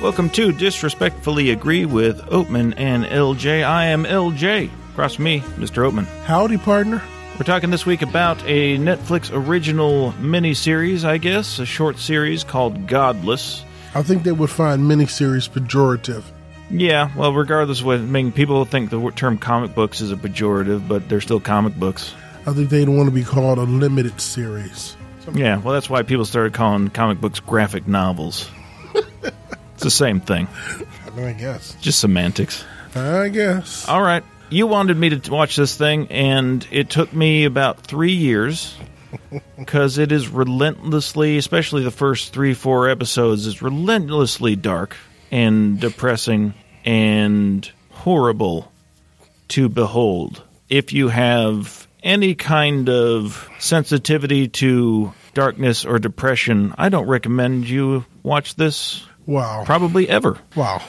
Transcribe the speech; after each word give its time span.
Welcome 0.00 0.30
to 0.30 0.52
Disrespectfully 0.52 1.50
Agree 1.50 1.84
with 1.84 2.20
Oatman 2.26 2.74
and 2.76 3.04
LJ. 3.04 3.64
I 3.64 3.86
am 3.86 4.04
LJ. 4.04 4.70
Across 4.92 5.16
from 5.16 5.24
me, 5.24 5.40
Mr. 5.56 5.90
Oatman. 5.90 6.06
Howdy, 6.22 6.56
partner. 6.58 7.02
We're 7.34 7.44
talking 7.44 7.70
this 7.70 7.84
week 7.84 8.02
about 8.02 8.40
a 8.44 8.78
Netflix 8.78 9.32
original 9.32 10.12
miniseries, 10.20 11.02
I 11.02 11.18
guess, 11.18 11.58
a 11.58 11.66
short 11.66 11.98
series 11.98 12.44
called 12.44 12.86
Godless. 12.86 13.64
I 13.92 14.04
think 14.04 14.22
they 14.22 14.30
would 14.30 14.50
find 14.50 14.82
miniseries 14.82 15.50
pejorative. 15.50 16.22
Yeah, 16.70 17.10
well, 17.16 17.32
regardless 17.32 17.80
of 17.80 17.86
what, 17.86 17.98
I 17.98 18.02
mean, 18.02 18.30
people 18.30 18.64
think 18.66 18.90
the 18.90 19.10
term 19.16 19.36
comic 19.36 19.74
books 19.74 20.00
is 20.00 20.12
a 20.12 20.16
pejorative, 20.16 20.86
but 20.86 21.08
they're 21.08 21.20
still 21.20 21.40
comic 21.40 21.74
books. 21.74 22.14
I 22.46 22.52
think 22.52 22.70
they'd 22.70 22.88
want 22.88 23.08
to 23.08 23.14
be 23.14 23.24
called 23.24 23.58
a 23.58 23.62
limited 23.62 24.20
series. 24.20 24.96
Yeah, 25.34 25.56
well, 25.58 25.74
that's 25.74 25.90
why 25.90 26.04
people 26.04 26.24
started 26.24 26.54
calling 26.54 26.88
comic 26.88 27.20
books 27.20 27.40
graphic 27.40 27.88
novels. 27.88 28.48
The 29.88 29.92
same 29.92 30.20
thing, 30.20 30.46
I 31.16 31.32
guess. 31.32 31.74
just 31.80 31.98
semantics. 31.98 32.62
I 32.94 33.30
guess. 33.30 33.88
All 33.88 34.02
right. 34.02 34.22
You 34.50 34.66
wanted 34.66 34.98
me 34.98 35.08
to 35.18 35.30
watch 35.32 35.56
this 35.56 35.76
thing, 35.76 36.08
and 36.08 36.66
it 36.70 36.90
took 36.90 37.10
me 37.14 37.46
about 37.46 37.80
three 37.86 38.12
years 38.12 38.76
because 39.58 39.96
it 39.96 40.12
is 40.12 40.28
relentlessly, 40.28 41.38
especially 41.38 41.84
the 41.84 41.90
first 41.90 42.34
three, 42.34 42.52
four 42.52 42.90
episodes, 42.90 43.46
is 43.46 43.62
relentlessly 43.62 44.56
dark 44.56 44.94
and 45.30 45.80
depressing 45.80 46.52
and 46.84 47.70
horrible 47.90 48.70
to 49.48 49.70
behold. 49.70 50.42
If 50.68 50.92
you 50.92 51.08
have 51.08 51.88
any 52.02 52.34
kind 52.34 52.90
of 52.90 53.48
sensitivity 53.58 54.48
to 54.48 55.14
darkness 55.32 55.86
or 55.86 55.98
depression, 55.98 56.74
I 56.76 56.90
don't 56.90 57.06
recommend 57.06 57.66
you 57.70 58.04
watch 58.22 58.54
this 58.54 59.07
Wow. 59.28 59.64
probably 59.64 60.08
ever 60.08 60.38
wow. 60.56 60.82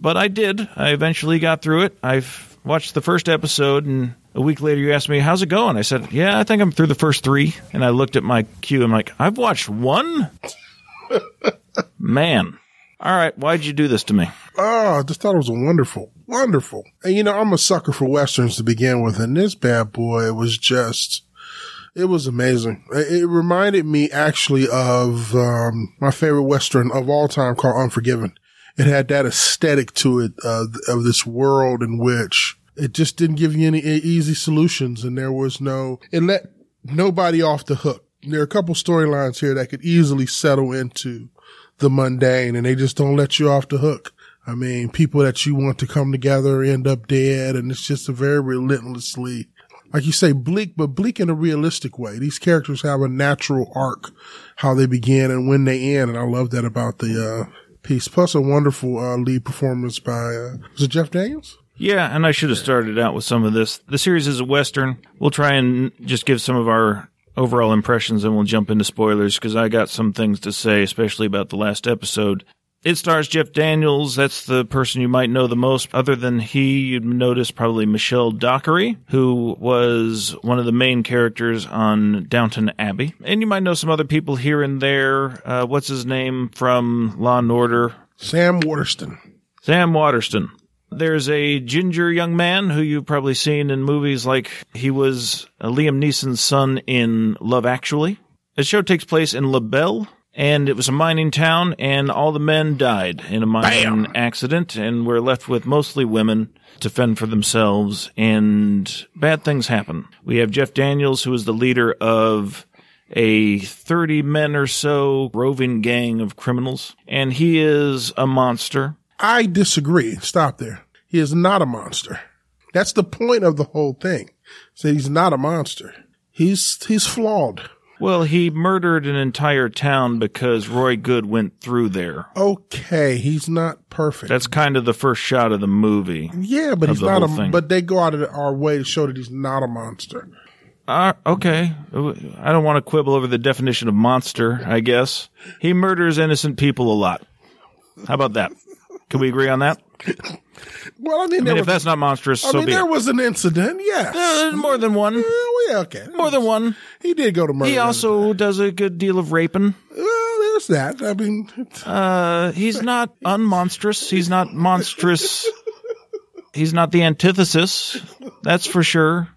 but 0.00 0.16
I 0.16 0.28
did. 0.28 0.68
I 0.76 0.90
eventually 0.90 1.38
got 1.38 1.62
through 1.62 1.84
it. 1.84 1.98
I've 2.02 2.48
watched 2.64 2.94
the 2.94 3.00
first 3.00 3.28
episode, 3.28 3.86
and 3.86 4.14
a 4.34 4.40
week 4.40 4.60
later, 4.60 4.80
you 4.80 4.92
asked 4.92 5.08
me, 5.08 5.18
How's 5.18 5.42
it 5.42 5.48
going? 5.48 5.76
I 5.76 5.82
said, 5.82 6.12
Yeah, 6.12 6.38
I 6.38 6.44
think 6.44 6.62
I'm 6.62 6.70
through 6.70 6.86
the 6.86 6.94
first 6.94 7.24
three. 7.24 7.54
And 7.72 7.84
I 7.84 7.90
looked 7.90 8.14
at 8.16 8.22
my 8.22 8.44
queue. 8.60 8.84
I'm 8.84 8.92
like, 8.92 9.12
I've 9.18 9.38
watched 9.38 9.68
one? 9.68 10.30
Man. 11.98 12.58
All 13.00 13.16
right, 13.16 13.36
why'd 13.38 13.64
you 13.64 13.72
do 13.72 13.86
this 13.86 14.04
to 14.04 14.14
me? 14.14 14.28
Oh, 14.56 14.98
I 14.98 15.02
just 15.04 15.20
thought 15.20 15.34
it 15.34 15.38
was 15.38 15.50
wonderful. 15.50 16.10
Wonderful. 16.26 16.84
And 17.04 17.14
you 17.14 17.22
know, 17.22 17.38
I'm 17.38 17.52
a 17.52 17.58
sucker 17.58 17.92
for 17.92 18.06
Westerns 18.06 18.56
to 18.56 18.64
begin 18.64 19.02
with, 19.02 19.20
and 19.20 19.36
this 19.36 19.54
bad 19.54 19.92
boy 19.92 20.32
was 20.32 20.58
just, 20.58 21.22
it 21.98 22.04
was 22.04 22.26
amazing. 22.26 22.84
It 22.92 23.28
reminded 23.28 23.84
me 23.84 24.10
actually 24.10 24.68
of 24.68 25.34
um, 25.34 25.94
my 26.00 26.10
favorite 26.10 26.44
Western 26.44 26.92
of 26.92 27.08
all 27.08 27.28
time 27.28 27.56
called 27.56 27.82
Unforgiven. 27.82 28.34
It 28.76 28.86
had 28.86 29.08
that 29.08 29.26
aesthetic 29.26 29.92
to 29.94 30.20
it 30.20 30.32
uh, 30.44 30.66
of 30.86 31.02
this 31.02 31.26
world 31.26 31.82
in 31.82 31.98
which 31.98 32.56
it 32.76 32.92
just 32.92 33.16
didn't 33.16 33.36
give 33.36 33.56
you 33.56 33.66
any 33.66 33.80
easy 33.80 34.34
solutions, 34.34 35.02
and 35.02 35.18
there 35.18 35.32
was 35.32 35.60
no, 35.60 35.98
it 36.12 36.22
let 36.22 36.52
nobody 36.84 37.42
off 37.42 37.66
the 37.66 37.74
hook. 37.74 38.04
There 38.22 38.40
are 38.40 38.44
a 38.44 38.48
couple 38.48 38.76
storylines 38.76 39.40
here 39.40 39.54
that 39.54 39.70
could 39.70 39.84
easily 39.84 40.26
settle 40.26 40.72
into 40.72 41.28
the 41.78 41.90
mundane 41.90 42.56
and 42.56 42.66
they 42.66 42.74
just 42.74 42.96
don't 42.96 43.16
let 43.16 43.38
you 43.38 43.50
off 43.50 43.68
the 43.68 43.78
hook. 43.78 44.12
I 44.46 44.54
mean, 44.54 44.90
people 44.90 45.20
that 45.22 45.46
you 45.46 45.54
want 45.54 45.78
to 45.78 45.86
come 45.86 46.10
together 46.10 46.62
end 46.62 46.86
up 46.86 47.06
dead 47.06 47.54
and 47.54 47.70
it's 47.70 47.86
just 47.86 48.08
a 48.08 48.12
very 48.12 48.40
relentlessly, 48.40 49.48
like 49.92 50.04
you 50.04 50.12
say, 50.12 50.32
bleak, 50.32 50.74
but 50.76 50.88
bleak 50.88 51.20
in 51.20 51.30
a 51.30 51.34
realistic 51.34 51.98
way. 51.98 52.18
These 52.18 52.38
characters 52.38 52.82
have 52.82 53.00
a 53.00 53.08
natural 53.08 53.72
arc, 53.74 54.10
how 54.56 54.74
they 54.74 54.86
begin 54.86 55.30
and 55.30 55.48
when 55.48 55.64
they 55.64 55.96
end. 55.96 56.10
And 56.10 56.18
I 56.18 56.24
love 56.24 56.50
that 56.50 56.64
about 56.64 56.98
the, 56.98 57.46
uh, 57.48 57.52
piece. 57.82 58.08
Plus 58.08 58.34
a 58.34 58.40
wonderful, 58.40 58.98
uh, 58.98 59.16
lead 59.16 59.44
performance 59.44 59.98
by, 59.98 60.12
uh, 60.12 60.56
was 60.72 60.82
it 60.82 60.88
Jeff 60.88 61.10
Daniels? 61.10 61.58
Yeah, 61.76 62.14
and 62.14 62.26
I 62.26 62.32
should 62.32 62.50
have 62.50 62.58
started 62.58 62.98
out 62.98 63.14
with 63.14 63.24
some 63.24 63.44
of 63.44 63.52
this. 63.52 63.78
The 63.88 63.98
series 63.98 64.26
is 64.26 64.40
a 64.40 64.44
Western. 64.44 64.98
We'll 65.20 65.30
try 65.30 65.54
and 65.54 65.92
just 66.04 66.26
give 66.26 66.40
some 66.40 66.56
of 66.56 66.68
our 66.68 67.08
overall 67.36 67.72
impressions 67.72 68.24
and 68.24 68.34
we'll 68.34 68.44
jump 68.44 68.68
into 68.68 68.84
spoilers 68.84 69.36
because 69.36 69.54
I 69.54 69.68
got 69.68 69.88
some 69.88 70.12
things 70.12 70.40
to 70.40 70.52
say, 70.52 70.82
especially 70.82 71.26
about 71.26 71.50
the 71.50 71.56
last 71.56 71.86
episode. 71.86 72.44
It 72.84 72.96
stars 72.96 73.26
Jeff 73.26 73.52
Daniels. 73.52 74.14
That's 74.14 74.46
the 74.46 74.64
person 74.64 75.00
you 75.00 75.08
might 75.08 75.30
know 75.30 75.48
the 75.48 75.56
most. 75.56 75.88
Other 75.92 76.14
than 76.14 76.38
he, 76.38 76.78
you'd 76.78 77.04
notice 77.04 77.50
probably 77.50 77.86
Michelle 77.86 78.30
Dockery, 78.30 78.96
who 79.08 79.56
was 79.58 80.36
one 80.42 80.60
of 80.60 80.64
the 80.64 80.72
main 80.72 81.02
characters 81.02 81.66
on 81.66 82.26
Downton 82.28 82.72
Abbey. 82.78 83.14
And 83.24 83.40
you 83.40 83.48
might 83.48 83.64
know 83.64 83.74
some 83.74 83.90
other 83.90 84.04
people 84.04 84.36
here 84.36 84.62
and 84.62 84.80
there. 84.80 85.46
Uh, 85.46 85.66
what's 85.66 85.88
his 85.88 86.06
name 86.06 86.50
from 86.50 87.16
Law 87.18 87.40
and 87.40 87.50
Order? 87.50 87.94
Sam 88.16 88.60
Waterston. 88.60 89.18
Sam 89.62 89.92
Waterston. 89.92 90.50
There's 90.90 91.28
a 91.28 91.60
ginger 91.60 92.10
young 92.10 92.36
man 92.36 92.70
who 92.70 92.80
you've 92.80 93.06
probably 93.06 93.34
seen 93.34 93.70
in 93.70 93.82
movies 93.82 94.24
like 94.24 94.50
he 94.72 94.90
was 94.90 95.46
Liam 95.60 95.98
Neeson's 95.98 96.40
son 96.40 96.78
in 96.86 97.36
Love 97.40 97.66
Actually. 97.66 98.18
The 98.54 98.64
show 98.64 98.82
takes 98.82 99.04
place 99.04 99.34
in 99.34 99.52
LaBelle, 99.52 100.08
and 100.38 100.68
it 100.68 100.76
was 100.76 100.88
a 100.88 100.92
mining 100.92 101.32
town, 101.32 101.74
and 101.80 102.12
all 102.12 102.30
the 102.30 102.38
men 102.38 102.76
died 102.76 103.24
in 103.28 103.42
a 103.42 103.46
mining 103.46 104.06
accident, 104.14 104.76
and 104.76 105.04
we're 105.04 105.18
left 105.18 105.48
with 105.48 105.66
mostly 105.66 106.04
women 106.04 106.56
to 106.78 106.88
fend 106.88 107.18
for 107.18 107.26
themselves, 107.26 108.12
and 108.16 109.06
bad 109.16 109.42
things 109.42 109.66
happen. 109.66 110.06
We 110.24 110.36
have 110.36 110.52
Jeff 110.52 110.72
Daniels, 110.72 111.24
who 111.24 111.34
is 111.34 111.44
the 111.44 111.52
leader 111.52 111.92
of 112.00 112.66
a 113.10 113.58
30 113.58 114.22
men 114.22 114.54
or 114.54 114.68
so 114.68 115.32
roving 115.34 115.80
gang 115.80 116.20
of 116.20 116.36
criminals, 116.36 116.94
and 117.08 117.32
he 117.32 117.58
is 117.58 118.12
a 118.16 118.26
monster. 118.28 118.94
I 119.18 119.44
disagree. 119.44 120.14
Stop 120.16 120.58
there. 120.58 120.84
He 121.08 121.18
is 121.18 121.34
not 121.34 121.62
a 121.62 121.66
monster. 121.66 122.20
That's 122.72 122.92
the 122.92 123.02
point 123.02 123.42
of 123.42 123.56
the 123.56 123.64
whole 123.64 123.94
thing. 123.94 124.30
Say 124.72 124.92
he's 124.92 125.10
not 125.10 125.32
a 125.32 125.38
monster. 125.38 125.94
He's, 126.30 126.78
he's 126.86 127.08
flawed. 127.08 127.68
Well, 128.00 128.22
he 128.22 128.50
murdered 128.50 129.06
an 129.06 129.16
entire 129.16 129.68
town 129.68 130.18
because 130.18 130.68
Roy 130.68 130.96
Goode 130.96 131.26
went 131.26 131.60
through 131.60 131.88
there. 131.90 132.26
Okay. 132.36 133.18
He's 133.18 133.48
not 133.48 133.90
perfect. 133.90 134.28
That's 134.28 134.46
kind 134.46 134.76
of 134.76 134.84
the 134.84 134.94
first 134.94 135.20
shot 135.20 135.52
of 135.52 135.60
the 135.60 135.66
movie. 135.66 136.30
yeah, 136.38 136.74
but 136.76 136.88
he's 136.88 137.02
not 137.02 137.22
a, 137.22 137.28
thing. 137.28 137.50
but 137.50 137.68
they 137.68 137.82
go 137.82 137.98
out 137.98 138.14
of 138.14 138.22
our 138.30 138.52
way 138.52 138.78
to 138.78 138.84
show 138.84 139.06
that 139.06 139.16
he's 139.16 139.30
not 139.30 139.62
a 139.62 139.66
monster. 139.66 140.28
Uh, 140.86 141.12
okay. 141.26 141.74
I 141.92 142.52
don't 142.52 142.64
want 142.64 142.76
to 142.76 142.82
quibble 142.82 143.14
over 143.14 143.26
the 143.26 143.36
definition 143.36 143.88
of 143.88 143.94
monster, 143.94 144.62
I 144.64 144.80
guess. 144.80 145.28
He 145.60 145.72
murders 145.74 146.16
innocent 146.18 146.56
people 146.56 146.90
a 146.92 146.94
lot. 146.94 147.26
How 148.06 148.14
about 148.14 148.34
that? 148.34 148.52
Can 149.10 149.20
we 149.20 149.28
agree 149.28 149.48
on 149.48 149.60
that? 149.60 149.80
Well, 151.00 151.20
I 151.20 151.26
mean, 151.26 151.42
I 151.42 151.44
mean, 151.44 151.52
if 151.54 151.60
was, 151.60 151.66
that's 151.66 151.84
not 151.84 151.98
monstrous, 151.98 152.44
I 152.44 152.50
so 152.50 152.56
mean, 152.58 152.66
be 152.66 152.72
there 152.72 152.84
it. 152.84 152.90
was 152.90 153.06
an 153.06 153.20
incident. 153.20 153.80
Yes. 153.84 154.16
Uh, 154.16 154.56
more 154.56 154.76
than 154.76 154.94
one. 154.94 155.14
Well, 155.14 155.68
yeah, 155.70 155.76
okay. 155.78 156.06
More 156.12 156.30
than 156.32 156.42
one. 156.42 156.74
He 157.00 157.14
did 157.14 157.34
go 157.34 157.46
to 157.46 157.52
murder. 157.52 157.70
He 157.70 157.78
also 157.78 158.32
does 158.32 158.58
a 158.58 158.72
good 158.72 158.98
deal 158.98 159.20
of 159.20 159.30
raping. 159.30 159.74
Well, 159.96 160.38
there's 160.40 160.66
that. 160.68 161.00
I 161.02 161.14
mean, 161.14 161.48
Uh, 161.86 162.50
he's 162.50 162.82
not 162.82 163.14
unmonstrous. 163.24 164.10
He's 164.10 164.28
not 164.28 164.52
monstrous. 164.52 165.46
He's 166.52 166.74
not 166.74 166.90
the 166.90 167.04
antithesis. 167.04 168.00
That's 168.42 168.66
for 168.66 168.82
sure. 168.82 169.28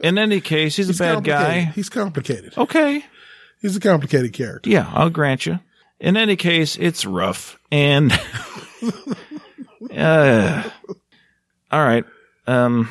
In 0.00 0.18
any 0.18 0.40
case, 0.40 0.74
he's, 0.74 0.88
he's 0.88 1.00
a 1.00 1.04
bad 1.04 1.22
guy. 1.24 1.60
He's 1.60 1.88
complicated. 1.90 2.58
Okay. 2.58 3.04
He's 3.60 3.76
a 3.76 3.80
complicated 3.80 4.32
character. 4.32 4.68
Yeah, 4.68 4.90
I'll 4.92 5.10
grant 5.10 5.46
you. 5.46 5.60
In 6.00 6.16
any 6.16 6.36
case, 6.36 6.76
it's 6.76 7.04
rough. 7.04 7.58
And, 7.72 8.12
uh, 9.94 10.70
all 11.70 11.84
right. 11.84 12.04
Um, 12.46 12.88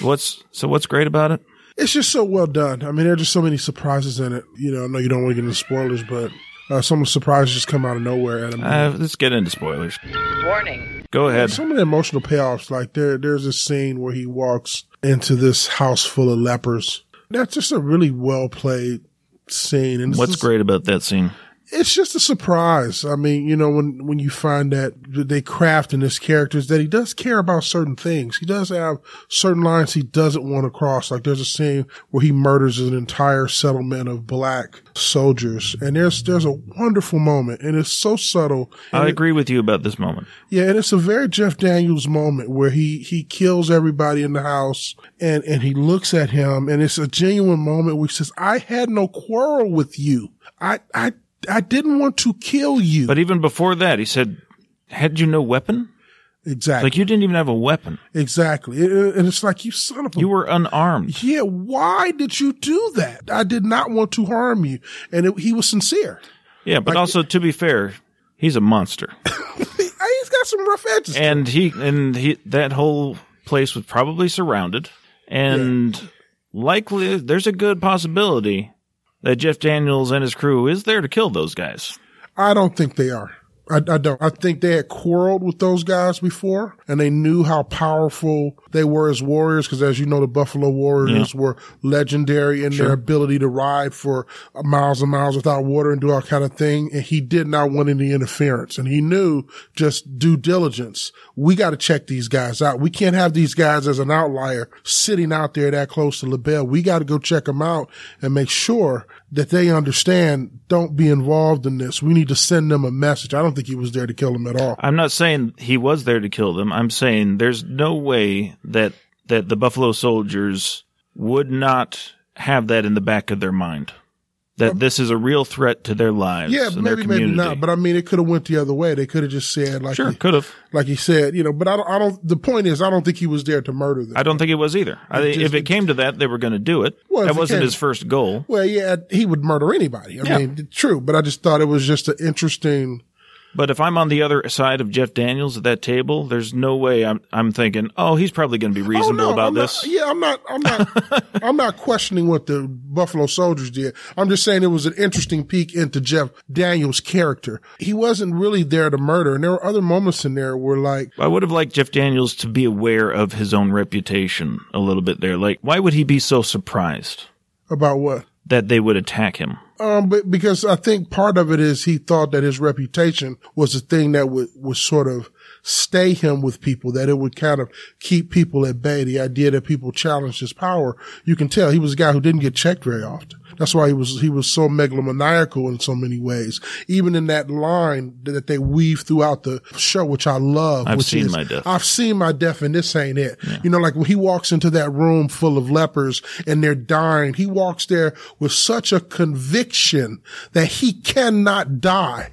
what's, 0.00 0.42
so 0.52 0.68
what's 0.68 0.86
great 0.86 1.06
about 1.06 1.32
it? 1.32 1.42
It's 1.76 1.92
just 1.92 2.10
so 2.10 2.24
well 2.24 2.46
done. 2.46 2.82
I 2.82 2.86
mean, 2.92 3.04
there 3.04 3.12
are 3.12 3.16
just 3.16 3.32
so 3.32 3.42
many 3.42 3.58
surprises 3.58 4.18
in 4.20 4.32
it. 4.32 4.44
You 4.56 4.72
know, 4.72 4.84
I 4.84 4.86
know 4.86 4.98
you 4.98 5.08
don't 5.08 5.22
want 5.22 5.32
to 5.32 5.42
get 5.42 5.44
into 5.44 5.54
spoilers, 5.54 6.02
but 6.02 6.30
uh, 6.70 6.80
some 6.80 7.00
of 7.02 7.06
the 7.06 7.10
surprises 7.10 7.54
just 7.54 7.68
come 7.68 7.84
out 7.84 7.96
of 7.96 8.02
nowhere. 8.02 8.46
And 8.46 8.64
I 8.64 8.86
Uh, 8.86 8.92
let's 8.96 9.16
get 9.16 9.32
into 9.32 9.50
spoilers. 9.50 9.98
Warning. 10.44 11.04
Go 11.10 11.28
ahead. 11.28 11.50
some 11.50 11.70
of 11.70 11.76
the 11.76 11.82
emotional 11.82 12.22
payoffs, 12.22 12.70
like 12.70 12.94
there, 12.94 13.18
there's 13.18 13.46
a 13.46 13.52
scene 13.52 14.00
where 14.00 14.12
he 14.14 14.26
walks 14.26 14.84
into 15.02 15.36
this 15.36 15.66
house 15.68 16.04
full 16.04 16.32
of 16.32 16.38
lepers. 16.38 17.04
That's 17.30 17.54
just 17.54 17.72
a 17.72 17.78
really 17.78 18.10
well 18.10 18.48
played 18.48 19.02
scene. 19.48 20.00
And 20.00 20.16
What's 20.16 20.32
just- 20.32 20.42
great 20.42 20.60
about 20.62 20.84
that 20.84 21.02
scene? 21.02 21.30
It's 21.72 21.92
just 21.94 22.14
a 22.14 22.20
surprise. 22.20 23.04
I 23.04 23.16
mean, 23.16 23.46
you 23.46 23.56
know, 23.56 23.70
when, 23.70 24.06
when 24.06 24.18
you 24.18 24.30
find 24.30 24.72
that 24.72 24.94
they 25.08 25.42
craft 25.42 25.92
in 25.92 26.00
his 26.00 26.18
characters 26.18 26.68
that 26.68 26.80
he 26.80 26.86
does 26.86 27.12
care 27.12 27.38
about 27.38 27.64
certain 27.64 27.96
things. 27.96 28.38
He 28.38 28.46
does 28.46 28.68
have 28.68 28.98
certain 29.28 29.62
lines 29.62 29.92
he 29.94 30.02
doesn't 30.02 30.48
want 30.48 30.64
to 30.64 30.70
cross. 30.70 31.10
Like 31.10 31.24
there's 31.24 31.40
a 31.40 31.44
scene 31.44 31.86
where 32.10 32.22
he 32.22 32.30
murders 32.32 32.78
an 32.78 32.94
entire 32.96 33.48
settlement 33.48 34.08
of 34.08 34.26
black 34.26 34.80
soldiers. 34.94 35.74
And 35.80 35.96
there's, 35.96 36.22
there's 36.22 36.44
a 36.44 36.52
wonderful 36.78 37.18
moment 37.18 37.62
and 37.62 37.76
it's 37.76 37.90
so 37.92 38.16
subtle. 38.16 38.70
I 38.92 39.06
it- 39.06 39.10
agree 39.10 39.32
with 39.32 39.50
you 39.50 39.58
about 39.58 39.82
this 39.82 39.98
moment. 39.98 40.28
yeah, 40.50 40.64
and 40.64 40.78
it's 40.78 40.92
a 40.92 40.96
very 40.96 41.28
Jeff 41.28 41.56
Daniels 41.56 42.06
moment 42.06 42.50
where 42.50 42.70
he 42.70 42.98
he 42.98 43.24
kills 43.24 43.70
everybody 43.70 44.22
in 44.22 44.32
the 44.34 44.42
house 44.42 44.94
and 45.20 45.42
and 45.44 45.62
he 45.62 45.74
looks 45.74 46.14
at 46.14 46.30
him 46.30 46.68
and 46.68 46.82
it's 46.82 46.98
a 46.98 47.06
genuine 47.08 47.58
moment 47.60 47.96
where 47.96 48.06
he 48.06 48.12
says, 48.12 48.30
"I 48.38 48.58
had 48.58 48.88
no 48.88 49.08
quarrel 49.08 49.70
with 49.70 49.98
you. 49.98 50.30
I 50.60 50.80
I 50.94 51.12
I 51.48 51.60
didn't 51.60 51.98
want 51.98 52.16
to 52.18 52.34
kill 52.34 52.80
you. 52.80 53.06
But 53.06 53.18
even 53.18 53.40
before 53.40 53.74
that, 53.76 53.98
he 53.98 54.04
said, 54.04 54.40
"Had 54.88 55.18
you 55.20 55.26
no 55.26 55.42
weapon? 55.42 55.90
exactly. 56.44 56.86
Like 56.86 56.96
you 56.96 57.04
didn't 57.04 57.24
even 57.24 57.34
have 57.34 57.48
a 57.48 57.54
weapon. 57.54 57.98
exactly. 58.14 58.78
And 58.78 59.26
it's 59.26 59.42
like, 59.42 59.64
you 59.64 59.72
son 59.72 60.06
of 60.06 60.16
a 60.16 60.18
You 60.20 60.28
were 60.28 60.44
unarmed." 60.44 61.22
Yeah, 61.22 61.40
why 61.40 62.12
did 62.12 62.38
you 62.38 62.52
do 62.52 62.92
that? 62.96 63.30
I 63.30 63.42
did 63.42 63.64
not 63.64 63.90
want 63.90 64.12
to 64.12 64.26
harm 64.26 64.64
you. 64.64 64.78
And 65.10 65.26
it, 65.26 65.38
he 65.38 65.52
was 65.52 65.68
sincere. 65.68 66.20
Yeah, 66.64 66.80
but 66.80 66.96
also 66.96 67.22
to 67.22 67.40
be 67.40 67.52
fair, 67.52 67.94
he's 68.36 68.56
a 68.56 68.60
monster, 68.60 69.12
He, 69.56 69.64
he's 69.84 70.28
got 70.28 70.46
some 70.46 70.68
rough 70.68 70.84
edges. 70.96 71.16
and 71.16 71.46
he 71.48 71.72
and 71.76 72.14
he 72.16 72.38
that 72.46 72.72
whole 72.72 73.16
place 73.44 73.74
was 73.74 73.84
probably 73.86 74.28
surrounded, 74.28 74.90
and 75.28 76.10
likely 76.52 77.18
there's 77.18 77.46
a 77.46 77.52
good 77.52 77.80
possibility 77.80 78.72
that 79.22 79.36
Jeff 79.36 79.58
Daniels 79.58 80.10
and 80.10 80.22
his 80.22 80.34
crew 80.34 80.66
is 80.66 80.84
there 80.84 81.00
to 81.00 81.08
kill 81.08 81.30
those 81.30 81.54
guys. 81.54 81.98
I 82.36 82.54
don't 82.54 82.76
think 82.76 82.96
they 82.96 83.10
are. 83.10 83.30
I, 83.68 83.76
I 83.76 83.98
don't. 83.98 84.22
I 84.22 84.30
think 84.30 84.60
they 84.60 84.76
had 84.76 84.88
quarreled 84.88 85.42
with 85.42 85.58
those 85.58 85.82
guys 85.82 86.20
before 86.20 86.76
and 86.86 87.00
they 87.00 87.10
knew 87.10 87.42
how 87.42 87.64
powerful 87.64 88.56
they 88.70 88.84
were 88.84 89.10
as 89.10 89.22
warriors. 89.22 89.66
Cause 89.66 89.82
as 89.82 89.98
you 89.98 90.06
know, 90.06 90.20
the 90.20 90.28
Buffalo 90.28 90.70
Warriors 90.70 91.34
were 91.34 91.56
legendary 91.82 92.64
in 92.64 92.76
their 92.76 92.92
ability 92.92 93.40
to 93.40 93.48
ride 93.48 93.92
for 93.92 94.26
miles 94.62 95.02
and 95.02 95.10
miles 95.10 95.34
without 95.34 95.64
water 95.64 95.90
and 95.90 96.00
do 96.00 96.12
all 96.12 96.22
kind 96.22 96.44
of 96.44 96.52
thing. 96.52 96.90
And 96.92 97.02
he 97.02 97.20
did 97.20 97.48
not 97.48 97.72
want 97.72 97.88
any 97.88 98.12
interference 98.12 98.78
and 98.78 98.86
he 98.86 99.00
knew 99.00 99.44
just 99.74 100.18
due 100.18 100.36
diligence. 100.36 101.10
We 101.34 101.56
got 101.56 101.70
to 101.70 101.76
check 101.76 102.06
these 102.06 102.28
guys 102.28 102.62
out. 102.62 102.78
We 102.78 102.90
can't 102.90 103.16
have 103.16 103.32
these 103.34 103.54
guys 103.54 103.88
as 103.88 103.98
an 103.98 104.12
outlier 104.12 104.70
sitting 104.84 105.32
out 105.32 105.54
there 105.54 105.72
that 105.72 105.88
close 105.88 106.20
to 106.20 106.26
LaBelle. 106.26 106.66
We 106.66 106.82
got 106.82 107.00
to 107.00 107.04
go 107.04 107.18
check 107.18 107.46
them 107.46 107.62
out 107.62 107.90
and 108.22 108.32
make 108.32 108.48
sure 108.48 109.06
that 109.36 109.50
they 109.50 109.70
understand 109.70 110.60
don't 110.68 110.96
be 110.96 111.08
involved 111.08 111.66
in 111.66 111.78
this. 111.78 112.02
We 112.02 112.14
need 112.14 112.28
to 112.28 112.36
send 112.36 112.70
them 112.70 112.84
a 112.84 112.90
message. 112.90 113.34
I 113.34 113.42
don't 113.42 113.54
think 113.54 113.68
he 113.68 113.74
was 113.74 113.92
there 113.92 114.06
to 114.06 114.14
kill 114.14 114.32
them 114.32 114.46
at 114.46 114.60
all. 114.60 114.76
I'm 114.78 114.96
not 114.96 115.12
saying 115.12 115.54
he 115.58 115.76
was 115.76 116.04
there 116.04 116.20
to 116.20 116.28
kill 116.28 116.54
them. 116.54 116.72
I'm 116.72 116.90
saying 116.90 117.38
there's 117.38 117.62
no 117.62 117.94
way 117.94 118.56
that 118.64 118.92
that 119.26 119.48
the 119.48 119.56
Buffalo 119.56 119.92
Soldiers 119.92 120.84
would 121.14 121.50
not 121.50 122.12
have 122.36 122.68
that 122.68 122.84
in 122.84 122.94
the 122.94 123.00
back 123.00 123.30
of 123.30 123.40
their 123.40 123.52
mind. 123.52 123.92
That 124.58 124.78
this 124.78 124.98
is 124.98 125.10
a 125.10 125.18
real 125.18 125.44
threat 125.44 125.84
to 125.84 125.94
their 125.94 126.12
lives 126.12 126.50
Yeah, 126.50 126.68
and 126.68 126.76
their 126.76 126.82
maybe, 126.96 127.02
community. 127.02 127.26
maybe 127.26 127.36
not. 127.36 127.60
But 127.60 127.68
I 127.68 127.74
mean, 127.74 127.94
it 127.94 128.06
could 128.06 128.18
have 128.18 128.26
went 128.26 128.46
the 128.46 128.56
other 128.56 128.72
way. 128.72 128.94
They 128.94 129.04
could 129.06 129.22
have 129.22 129.30
just 129.30 129.52
said 129.52 129.82
like, 129.82 129.96
sure, 129.96 130.14
could 130.14 130.32
have. 130.32 130.50
like 130.72 130.86
he 130.86 130.96
said, 130.96 131.36
you 131.36 131.42
know, 131.42 131.52
but 131.52 131.68
I 131.68 131.76
don't, 131.76 131.86
I 131.90 131.98
don't, 131.98 132.26
the 132.26 132.38
point 132.38 132.66
is, 132.66 132.80
I 132.80 132.88
don't 132.88 133.04
think 133.04 133.18
he 133.18 133.26
was 133.26 133.44
there 133.44 133.60
to 133.60 133.72
murder 133.74 134.02
them. 134.06 134.16
I 134.16 134.22
don't 134.22 134.38
think 134.38 134.50
it 134.50 134.54
was 134.54 134.74
either. 134.74 134.98
I 135.10 135.20
think 135.20 135.34
just- 135.34 135.44
if 135.46 135.54
it 135.54 135.64
came 135.66 135.86
to 135.88 135.94
that, 135.94 136.18
they 136.18 136.26
were 136.26 136.38
going 136.38 136.54
to 136.54 136.58
do 136.58 136.84
it. 136.84 136.96
Well, 137.10 137.26
that 137.26 137.36
wasn't 137.36 137.62
his 137.64 137.74
first 137.74 138.08
goal. 138.08 138.46
well, 138.48 138.64
yeah, 138.64 138.96
he 139.10 139.26
would 139.26 139.44
murder 139.44 139.74
anybody. 139.74 140.20
I 140.20 140.24
Yeah. 140.24 140.38
mean, 140.38 140.68
true, 140.70 141.02
but 141.02 141.14
I 141.14 141.20
just 141.20 141.42
thought 141.42 141.60
it 141.60 141.66
was 141.66 141.86
just 141.86 142.08
an 142.08 142.16
interesting, 142.18 143.02
But 143.56 143.70
if 143.70 143.80
I'm 143.80 143.96
on 143.96 144.08
the 144.08 144.22
other 144.22 144.48
side 144.48 144.80
of 144.80 144.90
Jeff 144.90 145.14
Daniels 145.14 145.56
at 145.56 145.62
that 145.62 145.82
table, 145.82 146.24
there's 146.24 146.52
no 146.52 146.76
way 146.76 147.04
I'm 147.04 147.20
I'm 147.32 147.52
thinking, 147.52 147.90
oh, 147.96 148.16
he's 148.16 148.30
probably 148.30 148.58
going 148.58 148.74
to 148.74 148.80
be 148.80 148.86
oh, 148.86 148.88
reasonable 148.88 149.20
oh, 149.20 149.28
no, 149.28 149.32
about 149.32 149.48
I'm 149.48 149.54
this. 149.54 149.84
Not, 149.84 149.92
yeah, 149.92 150.10
I'm 150.10 150.20
not, 150.20 150.40
I'm 150.48 150.60
not, 150.60 151.24
I'm 151.42 151.56
not 151.56 151.76
questioning 151.76 152.28
what 152.28 152.46
the 152.46 152.68
Buffalo 152.68 153.26
Soldiers 153.26 153.70
did. 153.70 153.94
I'm 154.16 154.28
just 154.28 154.44
saying 154.44 154.62
it 154.62 154.68
was 154.68 154.86
an 154.86 154.94
interesting 154.98 155.44
peek 155.44 155.74
into 155.74 156.00
Jeff 156.00 156.30
Daniels' 156.52 157.00
character. 157.00 157.60
He 157.78 157.92
wasn't 157.92 158.34
really 158.34 158.62
there 158.62 158.90
to 158.90 158.98
murder. 158.98 159.34
And 159.34 159.44
there 159.44 159.52
were 159.52 159.64
other 159.64 159.82
moments 159.82 160.24
in 160.24 160.34
there 160.34 160.56
where 160.56 160.76
like, 160.76 161.10
I 161.18 161.26
would 161.26 161.42
have 161.42 161.52
liked 161.52 161.72
Jeff 161.72 161.90
Daniels 161.90 162.34
to 162.36 162.48
be 162.48 162.64
aware 162.64 163.10
of 163.10 163.32
his 163.32 163.54
own 163.54 163.72
reputation 163.72 164.60
a 164.74 164.78
little 164.78 165.02
bit 165.02 165.20
there. 165.20 165.36
Like, 165.36 165.58
why 165.62 165.78
would 165.78 165.94
he 165.94 166.04
be 166.04 166.18
so 166.18 166.42
surprised 166.42 167.24
about 167.70 167.98
what? 167.98 168.24
That 168.46 168.68
they 168.68 168.80
would 168.80 168.96
attack 168.96 169.36
him? 169.36 169.58
Um, 169.78 170.08
but 170.08 170.30
because 170.30 170.64
I 170.64 170.76
think 170.76 171.10
part 171.10 171.36
of 171.36 171.52
it 171.52 171.60
is 171.60 171.84
he 171.84 171.98
thought 171.98 172.32
that 172.32 172.42
his 172.42 172.58
reputation 172.58 173.36
was 173.54 173.74
the 173.74 173.80
thing 173.80 174.12
that 174.12 174.30
would, 174.30 174.48
would 174.54 174.78
sort 174.78 175.06
of 175.06 175.30
stay 175.62 176.14
him 176.14 176.40
with 176.40 176.60
people, 176.60 176.92
that 176.92 177.08
it 177.08 177.18
would 177.18 177.36
kind 177.36 177.60
of 177.60 177.70
keep 178.00 178.30
people 178.30 178.64
at 178.64 178.80
bay. 178.80 179.04
The 179.04 179.20
idea 179.20 179.50
that 179.50 179.64
people 179.64 179.92
challenged 179.92 180.40
his 180.40 180.52
power. 180.52 180.96
You 181.24 181.36
can 181.36 181.48
tell 181.48 181.70
he 181.70 181.78
was 181.78 181.92
a 181.92 181.96
guy 181.96 182.12
who 182.12 182.20
didn't 182.20 182.40
get 182.40 182.54
checked 182.54 182.84
very 182.84 183.02
often. 183.02 183.38
That's 183.58 183.74
why 183.74 183.88
he 183.88 183.92
was, 183.92 184.20
he 184.20 184.28
was 184.28 184.50
so 184.50 184.68
megalomaniacal 184.68 185.68
in 185.68 185.80
so 185.80 185.94
many 185.94 186.18
ways. 186.18 186.60
Even 186.88 187.14
in 187.14 187.26
that 187.26 187.50
line 187.50 188.18
that 188.24 188.46
they 188.46 188.58
weave 188.58 189.00
throughout 189.00 189.42
the 189.42 189.60
show, 189.76 190.04
which 190.04 190.26
I 190.26 190.36
love. 190.36 190.86
I've 190.86 190.98
which 190.98 191.06
seen 191.06 191.26
is, 191.26 191.32
my 191.32 191.44
death. 191.44 191.66
I've 191.66 191.84
seen 191.84 192.16
my 192.16 192.32
death 192.32 192.62
and 192.62 192.74
this 192.74 192.94
ain't 192.94 193.18
it. 193.18 193.38
You 193.62 193.70
know, 193.70 193.78
like 193.78 193.94
when 193.94 194.06
he 194.06 194.14
walks 194.14 194.52
into 194.52 194.70
that 194.70 194.90
room 194.90 195.28
full 195.28 195.58
of 195.58 195.70
lepers 195.70 196.22
and 196.46 196.62
they're 196.62 196.74
dying, 196.74 197.34
he 197.34 197.46
walks 197.46 197.86
there 197.86 198.14
with 198.38 198.52
such 198.52 198.92
a 198.92 199.00
conviction 199.00 200.22
that 200.52 200.66
he 200.66 200.92
cannot 200.92 201.80
die. 201.80 202.32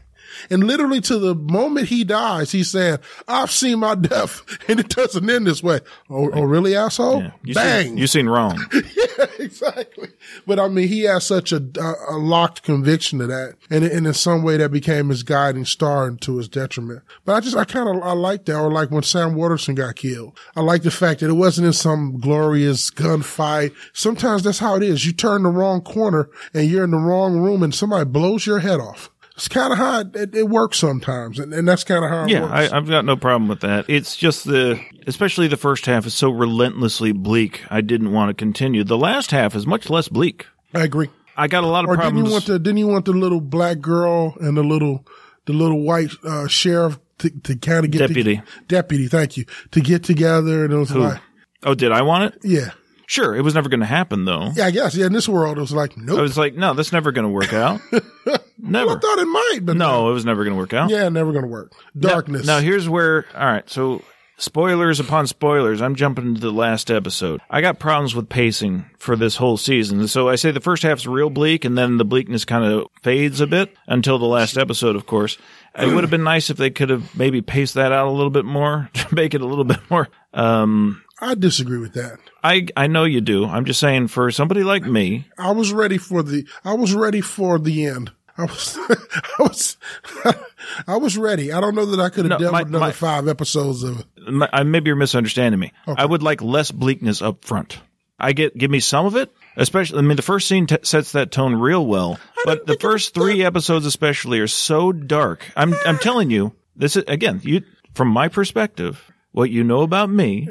And 0.49 0.65
literally 0.65 1.01
to 1.01 1.17
the 1.17 1.35
moment 1.35 1.89
he 1.89 2.03
dies, 2.03 2.51
he's 2.51 2.71
saying, 2.71 2.99
I've 3.27 3.51
seen 3.51 3.79
my 3.79 3.95
death 3.95 4.43
and 4.67 4.79
it 4.79 4.89
doesn't 4.89 5.29
end 5.29 5.47
this 5.47 5.63
way. 5.63 5.79
Oh, 6.09 6.29
oh 6.33 6.43
really, 6.43 6.75
asshole? 6.75 7.23
You 7.43 7.53
Bang. 7.53 7.87
Seen, 7.87 7.97
you 7.97 8.07
seen 8.07 8.27
wrong. 8.27 8.59
yeah, 8.73 9.25
exactly. 9.39 10.09
But 10.45 10.59
I 10.59 10.67
mean, 10.67 10.87
he 10.87 11.01
has 11.01 11.25
such 11.25 11.51
a, 11.51 11.63
a, 11.79 12.15
a 12.15 12.17
locked 12.17 12.63
conviction 12.63 13.19
to 13.19 13.27
that. 13.27 13.55
And, 13.69 13.83
and 13.83 14.07
in 14.07 14.13
some 14.13 14.43
way 14.43 14.57
that 14.57 14.71
became 14.71 15.09
his 15.09 15.23
guiding 15.23 15.65
star 15.65 16.07
and 16.07 16.21
to 16.21 16.37
his 16.37 16.47
detriment. 16.47 17.03
But 17.25 17.35
I 17.35 17.39
just, 17.39 17.55
I 17.55 17.65
kind 17.65 17.89
of, 17.89 18.03
I 18.03 18.13
like 18.13 18.45
that. 18.45 18.55
Or 18.55 18.71
like 18.71 18.91
when 18.91 19.03
Sam 19.03 19.35
Waterston 19.35 19.75
got 19.75 19.95
killed. 19.95 20.37
I 20.55 20.61
like 20.61 20.83
the 20.83 20.91
fact 20.91 21.19
that 21.19 21.29
it 21.29 21.33
wasn't 21.33 21.67
in 21.67 21.73
some 21.73 22.19
glorious 22.19 22.89
gunfight. 22.91 23.73
Sometimes 23.93 24.43
that's 24.43 24.59
how 24.59 24.75
it 24.75 24.83
is. 24.83 25.05
You 25.05 25.13
turn 25.13 25.43
the 25.43 25.49
wrong 25.49 25.81
corner 25.81 26.29
and 26.53 26.69
you're 26.69 26.83
in 26.83 26.91
the 26.91 26.97
wrong 26.97 27.37
room 27.37 27.63
and 27.63 27.73
somebody 27.73 28.05
blows 28.05 28.45
your 28.45 28.59
head 28.59 28.79
off. 28.79 29.09
It's 29.35 29.47
kind 29.47 29.71
of 29.73 29.79
how 29.79 30.01
it, 30.01 30.35
it, 30.35 30.47
works 30.47 30.77
sometimes. 30.77 31.39
And, 31.39 31.53
and 31.53 31.67
that's 31.67 31.83
kind 31.83 32.05
of 32.05 32.11
how 32.11 32.23
it 32.25 32.29
Yeah, 32.29 32.41
works. 32.41 32.71
I, 32.71 32.77
I've 32.77 32.87
got 32.87 33.03
no 33.03 33.15
problem 33.15 33.47
with 33.47 33.61
that. 33.61 33.85
It's 33.89 34.15
just 34.15 34.45
the, 34.45 34.79
especially 35.07 35.47
the 35.47 35.57
first 35.57 35.87
half 35.87 36.05
is 36.05 36.13
so 36.13 36.29
relentlessly 36.29 37.11
bleak. 37.13 37.63
I 37.71 37.81
didn't 37.81 38.11
want 38.11 38.29
to 38.29 38.33
continue. 38.35 38.83
The 38.83 38.97
last 38.97 39.31
half 39.31 39.55
is 39.55 39.65
much 39.65 39.89
less 39.89 40.07
bleak. 40.07 40.45
I 40.75 40.83
agree. 40.83 41.09
I 41.35 41.47
got 41.47 41.63
a 41.63 41.67
lot 41.67 41.83
of 41.83 41.89
Or 41.89 41.95
problems. 41.95 42.15
didn't 42.15 42.27
you 42.27 42.31
want 42.31 42.45
the 42.45 42.59
didn't 42.59 42.77
you 42.77 42.87
want 42.87 43.05
the 43.05 43.11
little 43.13 43.41
black 43.41 43.79
girl 43.79 44.35
and 44.39 44.55
the 44.55 44.61
little 44.63 45.03
the 45.45 45.53
little 45.53 45.81
white 45.81 46.11
uh, 46.23 46.47
sheriff 46.47 46.99
to, 47.17 47.29
to 47.41 47.55
kind 47.55 47.85
of 47.85 47.91
get 47.91 48.07
Deputy. 48.07 48.35
to, 48.37 48.43
deputy? 48.67 49.07
Thank 49.07 49.37
you 49.37 49.45
to 49.71 49.81
get 49.81 50.03
together 50.03 50.63
and 50.63 50.71
it 50.73 50.77
was 50.77 50.95
like 50.95 51.19
oh, 51.63 51.73
did 51.73 51.91
I 51.91 52.03
want 52.03 52.35
it? 52.35 52.39
yeah 52.43 52.69
Sure, 53.07 53.35
it 53.35 53.41
was 53.41 53.53
never 53.53 53.69
going 53.69 53.79
to 53.81 53.85
happen 53.85 54.25
though. 54.25 54.51
yeah 54.55 54.65
I 54.65 54.71
guess 54.71 54.95
yeah 54.95 55.05
in 55.07 55.13
this 55.13 55.27
world 55.29 55.57
it 55.57 55.61
was 55.61 55.71
like 55.73 55.97
I 55.97 56.01
nope. 56.01 56.19
was 56.21 56.37
like, 56.37 56.55
no, 56.55 56.73
that's 56.73 56.91
never 56.91 57.11
going 57.11 57.25
to 57.25 57.31
work 57.31 57.53
out. 57.53 57.81
never. 58.57 58.91
I 58.91 58.99
thought 58.99 59.19
it 59.19 59.25
might, 59.27 59.59
but 59.63 59.77
No, 59.77 60.09
it 60.09 60.13
was 60.13 60.25
never 60.25 60.43
going 60.43 60.55
to 60.55 60.59
work 60.59 60.73
out. 60.73 60.89
yeah, 60.89 61.09
never 61.09 61.31
gonna 61.33 61.47
work. 61.47 61.73
Darkness. 61.97 62.45
Now, 62.45 62.59
here's 62.59 62.87
where, 62.87 63.25
all 63.35 63.45
right, 63.45 63.69
so 63.69 64.01
spoilers 64.37 64.99
upon 64.99 65.27
spoilers. 65.27 65.81
I'm 65.81 65.95
jumping 65.95 66.25
into 66.27 66.41
the 66.41 66.51
last 66.51 66.89
episode. 66.89 67.41
I 67.49 67.61
got 67.61 67.79
problems 67.79 68.15
with 68.15 68.29
pacing 68.29 68.85
for 68.97 69.15
this 69.15 69.35
whole 69.35 69.57
season. 69.57 70.07
So 70.07 70.27
I 70.29 70.35
say 70.35 70.51
the 70.51 70.59
first 70.61 70.83
half's 70.83 71.05
real 71.05 71.29
bleak, 71.29 71.65
and 71.65 71.77
then 71.77 71.97
the 71.97 72.05
bleakness 72.05 72.45
kind 72.45 72.63
of 72.65 72.87
fades 73.03 73.41
a 73.41 73.47
bit 73.47 73.75
until 73.87 74.17
the 74.17 74.25
last 74.25 74.57
episode, 74.57 74.95
of 74.95 75.05
course. 75.05 75.37
It 75.77 75.87
would 75.93 76.03
have 76.03 76.11
been 76.11 76.23
nice 76.23 76.49
if 76.49 76.57
they 76.57 76.69
could 76.69 76.89
have 76.89 77.15
maybe 77.17 77.41
paced 77.41 77.73
that 77.75 77.91
out 77.91 78.07
a 78.07 78.11
little 78.11 78.29
bit 78.29 78.45
more 78.45 78.89
to 78.93 79.15
make 79.15 79.33
it 79.33 79.41
a 79.41 79.45
little 79.47 79.63
bit 79.65 79.79
more. 79.89 80.07
Um, 80.33 81.03
I 81.23 81.35
disagree 81.35 81.77
with 81.79 81.93
that. 81.93 82.19
I 82.43 82.67
I 82.75 82.87
know 82.87 83.03
you 83.05 83.21
do. 83.21 83.45
I'm 83.45 83.65
just 83.65 83.79
saying 83.79 84.07
for 84.09 84.29
somebody 84.31 84.63
like 84.63 84.83
me, 84.83 85.27
I 85.37 85.51
was 85.51 85.71
ready 85.73 85.97
for 85.97 86.21
the 86.23 86.45
I 86.65 86.73
was 86.73 86.93
ready 86.93 87.21
for 87.21 87.57
the 87.59 87.85
end. 87.85 88.11
I 88.37 88.43
was 88.45 88.77
I 88.89 89.43
was 89.43 89.77
I 90.87 90.97
was 90.97 91.17
ready. 91.17 91.51
I 91.51 91.61
don't 91.61 91.75
know 91.75 91.85
that 91.85 91.99
I 91.99 92.09
could 92.09 92.25
have 92.25 92.31
No, 92.31 92.37
dealt 92.39 92.51
my- 92.53 92.59
with 92.61 92.69
another 92.69 92.85
my- 92.87 92.91
five 92.91 93.27
episodes 93.27 93.83
of 93.83 93.99
it. 94.01 94.05
I- 94.51 94.63
maybe 94.63 94.87
you're 94.89 94.95
misunderstanding 94.95 95.59
me. 95.59 95.71
I 95.87 96.05
would 96.05 96.23
like 96.23 96.41
less 96.41 96.71
bleakness 96.71 97.21
up 97.21 97.45
front. 97.45 97.79
I 98.19 98.33
get 98.33 98.57
give 98.57 98.71
me 98.71 98.79
some 98.79 99.05
of 99.05 99.15
it, 99.15 99.31
especially. 99.57 99.99
I 99.99 100.01
mean, 100.03 100.15
the 100.15 100.21
first 100.21 100.47
scene 100.47 100.65
t- 100.67 100.77
sets 100.83 101.11
that 101.13 101.31
tone 101.31 101.55
real 101.55 101.85
well, 101.85 102.19
but 102.45 102.65
the 102.67 102.77
first 102.79 103.13
three 103.13 103.43
episodes, 103.43 103.85
especially, 103.85 104.39
are 104.39 104.47
so 104.47 104.91
dark. 104.91 105.43
I'm 105.57 105.73
I'm 105.85 105.97
telling 105.97 106.29
you, 106.29 106.53
this 106.75 106.95
is 106.95 107.03
again, 107.07 107.41
you 107.43 107.63
from 107.95 108.07
my 108.07 108.27
perspective, 108.29 109.11
what 109.31 109.49
you 109.49 109.63
know 109.63 109.81
about 109.81 110.09
me. 110.09 110.47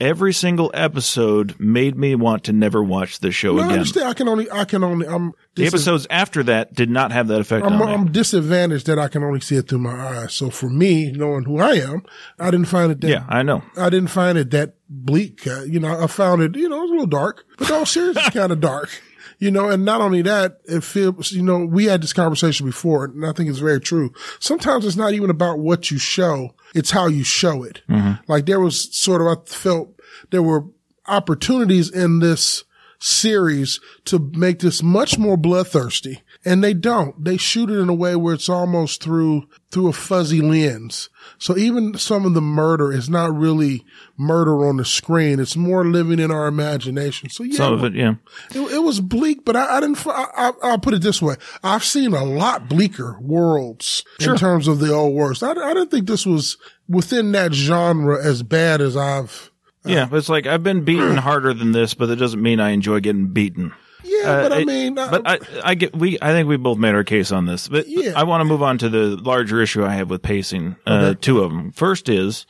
Every 0.00 0.32
single 0.32 0.70
episode 0.74 1.54
made 1.60 1.96
me 1.96 2.14
want 2.16 2.44
to 2.44 2.52
never 2.52 2.82
watch 2.82 3.20
the 3.20 3.30
show 3.30 3.52
No, 3.54 3.62
I 3.62 3.64
again. 3.66 3.72
understand. 3.78 4.06
I 4.08 4.14
can 4.14 4.26
only 4.28 4.50
I 4.50 4.64
can 4.64 4.82
only 4.82 5.06
I'm 5.06 5.32
The 5.54 5.66
episodes 5.66 6.08
after 6.10 6.42
that 6.44 6.74
did 6.74 6.90
not 6.90 7.12
have 7.12 7.28
that 7.28 7.40
effect 7.40 7.64
I'm, 7.64 7.80
on 7.80 7.86
me. 7.88 7.94
I'm 7.94 8.12
disadvantaged 8.12 8.86
that 8.86 8.98
I 8.98 9.06
can 9.06 9.22
only 9.22 9.40
see 9.40 9.56
it 9.56 9.68
through 9.68 9.78
my 9.78 9.94
eyes. 9.94 10.34
So 10.34 10.50
for 10.50 10.68
me, 10.68 11.12
knowing 11.12 11.44
who 11.44 11.60
I 11.60 11.74
am, 11.74 12.02
I 12.40 12.50
didn't 12.50 12.66
find 12.66 12.90
it 12.90 13.00
that, 13.02 13.08
yeah, 13.08 13.24
I 13.28 13.42
know. 13.42 13.62
I 13.76 13.90
didn't 13.90 14.10
find 14.10 14.36
it 14.38 14.50
that 14.50 14.74
bleak. 14.88 15.46
Uh, 15.46 15.62
you 15.62 15.78
know, 15.78 16.02
I 16.02 16.06
found 16.08 16.42
it, 16.42 16.56
you 16.56 16.68
know, 16.68 16.78
it 16.78 16.82
was 16.82 16.90
a 16.90 16.94
little 16.94 17.06
dark, 17.06 17.44
but 17.58 17.84
series 17.86 18.16
is 18.16 18.28
kind 18.30 18.50
of 18.50 18.60
dark. 18.60 18.90
You 19.42 19.50
know, 19.50 19.68
and 19.68 19.84
not 19.84 20.00
only 20.00 20.22
that, 20.22 20.60
it 20.66 20.84
feels, 20.84 21.32
you 21.32 21.42
know, 21.42 21.66
we 21.66 21.86
had 21.86 22.00
this 22.00 22.12
conversation 22.12 22.64
before 22.64 23.06
and 23.06 23.26
I 23.26 23.32
think 23.32 23.50
it's 23.50 23.58
very 23.58 23.80
true. 23.80 24.12
Sometimes 24.38 24.86
it's 24.86 24.94
not 24.94 25.14
even 25.14 25.30
about 25.30 25.58
what 25.58 25.90
you 25.90 25.98
show. 25.98 26.54
It's 26.76 26.92
how 26.92 27.08
you 27.08 27.24
show 27.24 27.64
it. 27.64 27.82
Mm-hmm. 27.88 28.22
Like 28.30 28.46
there 28.46 28.60
was 28.60 28.96
sort 28.96 29.20
of, 29.20 29.26
I 29.26 29.34
felt 29.52 29.98
there 30.30 30.44
were 30.44 30.66
opportunities 31.08 31.90
in 31.90 32.20
this 32.20 32.62
series 33.00 33.80
to 34.04 34.20
make 34.36 34.60
this 34.60 34.80
much 34.80 35.18
more 35.18 35.36
bloodthirsty 35.36 36.22
and 36.44 36.62
they 36.62 36.74
don't. 36.74 37.24
They 37.24 37.36
shoot 37.36 37.70
it 37.70 37.78
in 37.78 37.88
a 37.88 37.94
way 37.94 38.16
where 38.16 38.34
it's 38.34 38.48
almost 38.48 39.02
through 39.02 39.48
through 39.70 39.88
a 39.88 39.92
fuzzy 39.92 40.40
lens. 40.40 41.08
So 41.38 41.56
even 41.56 41.96
some 41.96 42.26
of 42.26 42.34
the 42.34 42.40
murder 42.40 42.92
is 42.92 43.08
not 43.08 43.34
really 43.34 43.84
murder 44.18 44.66
on 44.66 44.76
the 44.76 44.84
screen. 44.84 45.40
It's 45.40 45.56
more 45.56 45.84
living 45.84 46.18
in 46.18 46.30
our 46.30 46.46
imagination. 46.46 47.30
So 47.30 47.44
yeah, 47.44 47.56
Some 47.56 47.72
of 47.72 47.84
it, 47.84 47.94
yeah. 47.94 48.14
it, 48.50 48.60
it 48.60 48.82
was 48.82 49.00
bleak, 49.00 49.44
but 49.44 49.56
I, 49.56 49.76
I 49.76 49.80
didn't. 49.80 50.06
I, 50.06 50.26
I, 50.36 50.52
I'll 50.62 50.78
put 50.78 50.94
it 50.94 51.02
this 51.02 51.22
way: 51.22 51.36
I've 51.62 51.84
seen 51.84 52.12
a 52.12 52.24
lot 52.24 52.68
bleaker 52.68 53.18
worlds 53.20 54.04
in 54.20 54.36
terms 54.36 54.68
of 54.68 54.78
the 54.78 54.92
old 54.92 55.14
worst. 55.14 55.42
I, 55.42 55.52
I 55.52 55.74
didn't 55.74 55.90
think 55.90 56.06
this 56.06 56.26
was 56.26 56.56
within 56.88 57.32
that 57.32 57.54
genre 57.54 58.24
as 58.24 58.42
bad 58.42 58.80
as 58.80 58.96
I've. 58.96 59.50
Yeah, 59.84 60.08
it's 60.12 60.28
like 60.28 60.46
I've 60.46 60.62
been 60.62 60.84
beaten 60.84 61.16
harder 61.16 61.52
than 61.52 61.72
this, 61.72 61.94
but 61.94 62.06
that 62.06 62.16
doesn't 62.16 62.40
mean 62.40 62.60
I 62.60 62.70
enjoy 62.70 63.00
getting 63.00 63.28
beaten. 63.32 63.72
Yeah, 64.04 64.30
Uh, 64.30 64.42
but 64.42 64.52
I 64.52 64.64
mean, 64.64 64.98
I- 64.98 65.10
but 65.10 65.22
I, 65.26 65.38
I 65.64 65.74
get 65.74 65.96
we. 65.96 66.18
I 66.20 66.30
think 66.32 66.48
we 66.48 66.56
both 66.56 66.78
made 66.78 66.94
our 66.94 67.04
case 67.04 67.32
on 67.32 67.46
this, 67.46 67.68
but 67.68 67.88
Yeah. 67.88 68.12
I 68.16 68.24
want 68.24 68.40
to 68.40 68.44
move 68.44 68.62
on 68.62 68.78
to 68.78 68.88
the 68.88 69.16
larger 69.16 69.60
issue 69.62 69.84
I 69.84 69.94
have 69.94 70.10
with 70.10 70.22
pacing. 70.22 70.76
Uh, 70.86 71.14
two 71.20 71.40
of 71.42 71.50
them. 71.52 71.72
First 71.72 72.08
is 72.08 72.46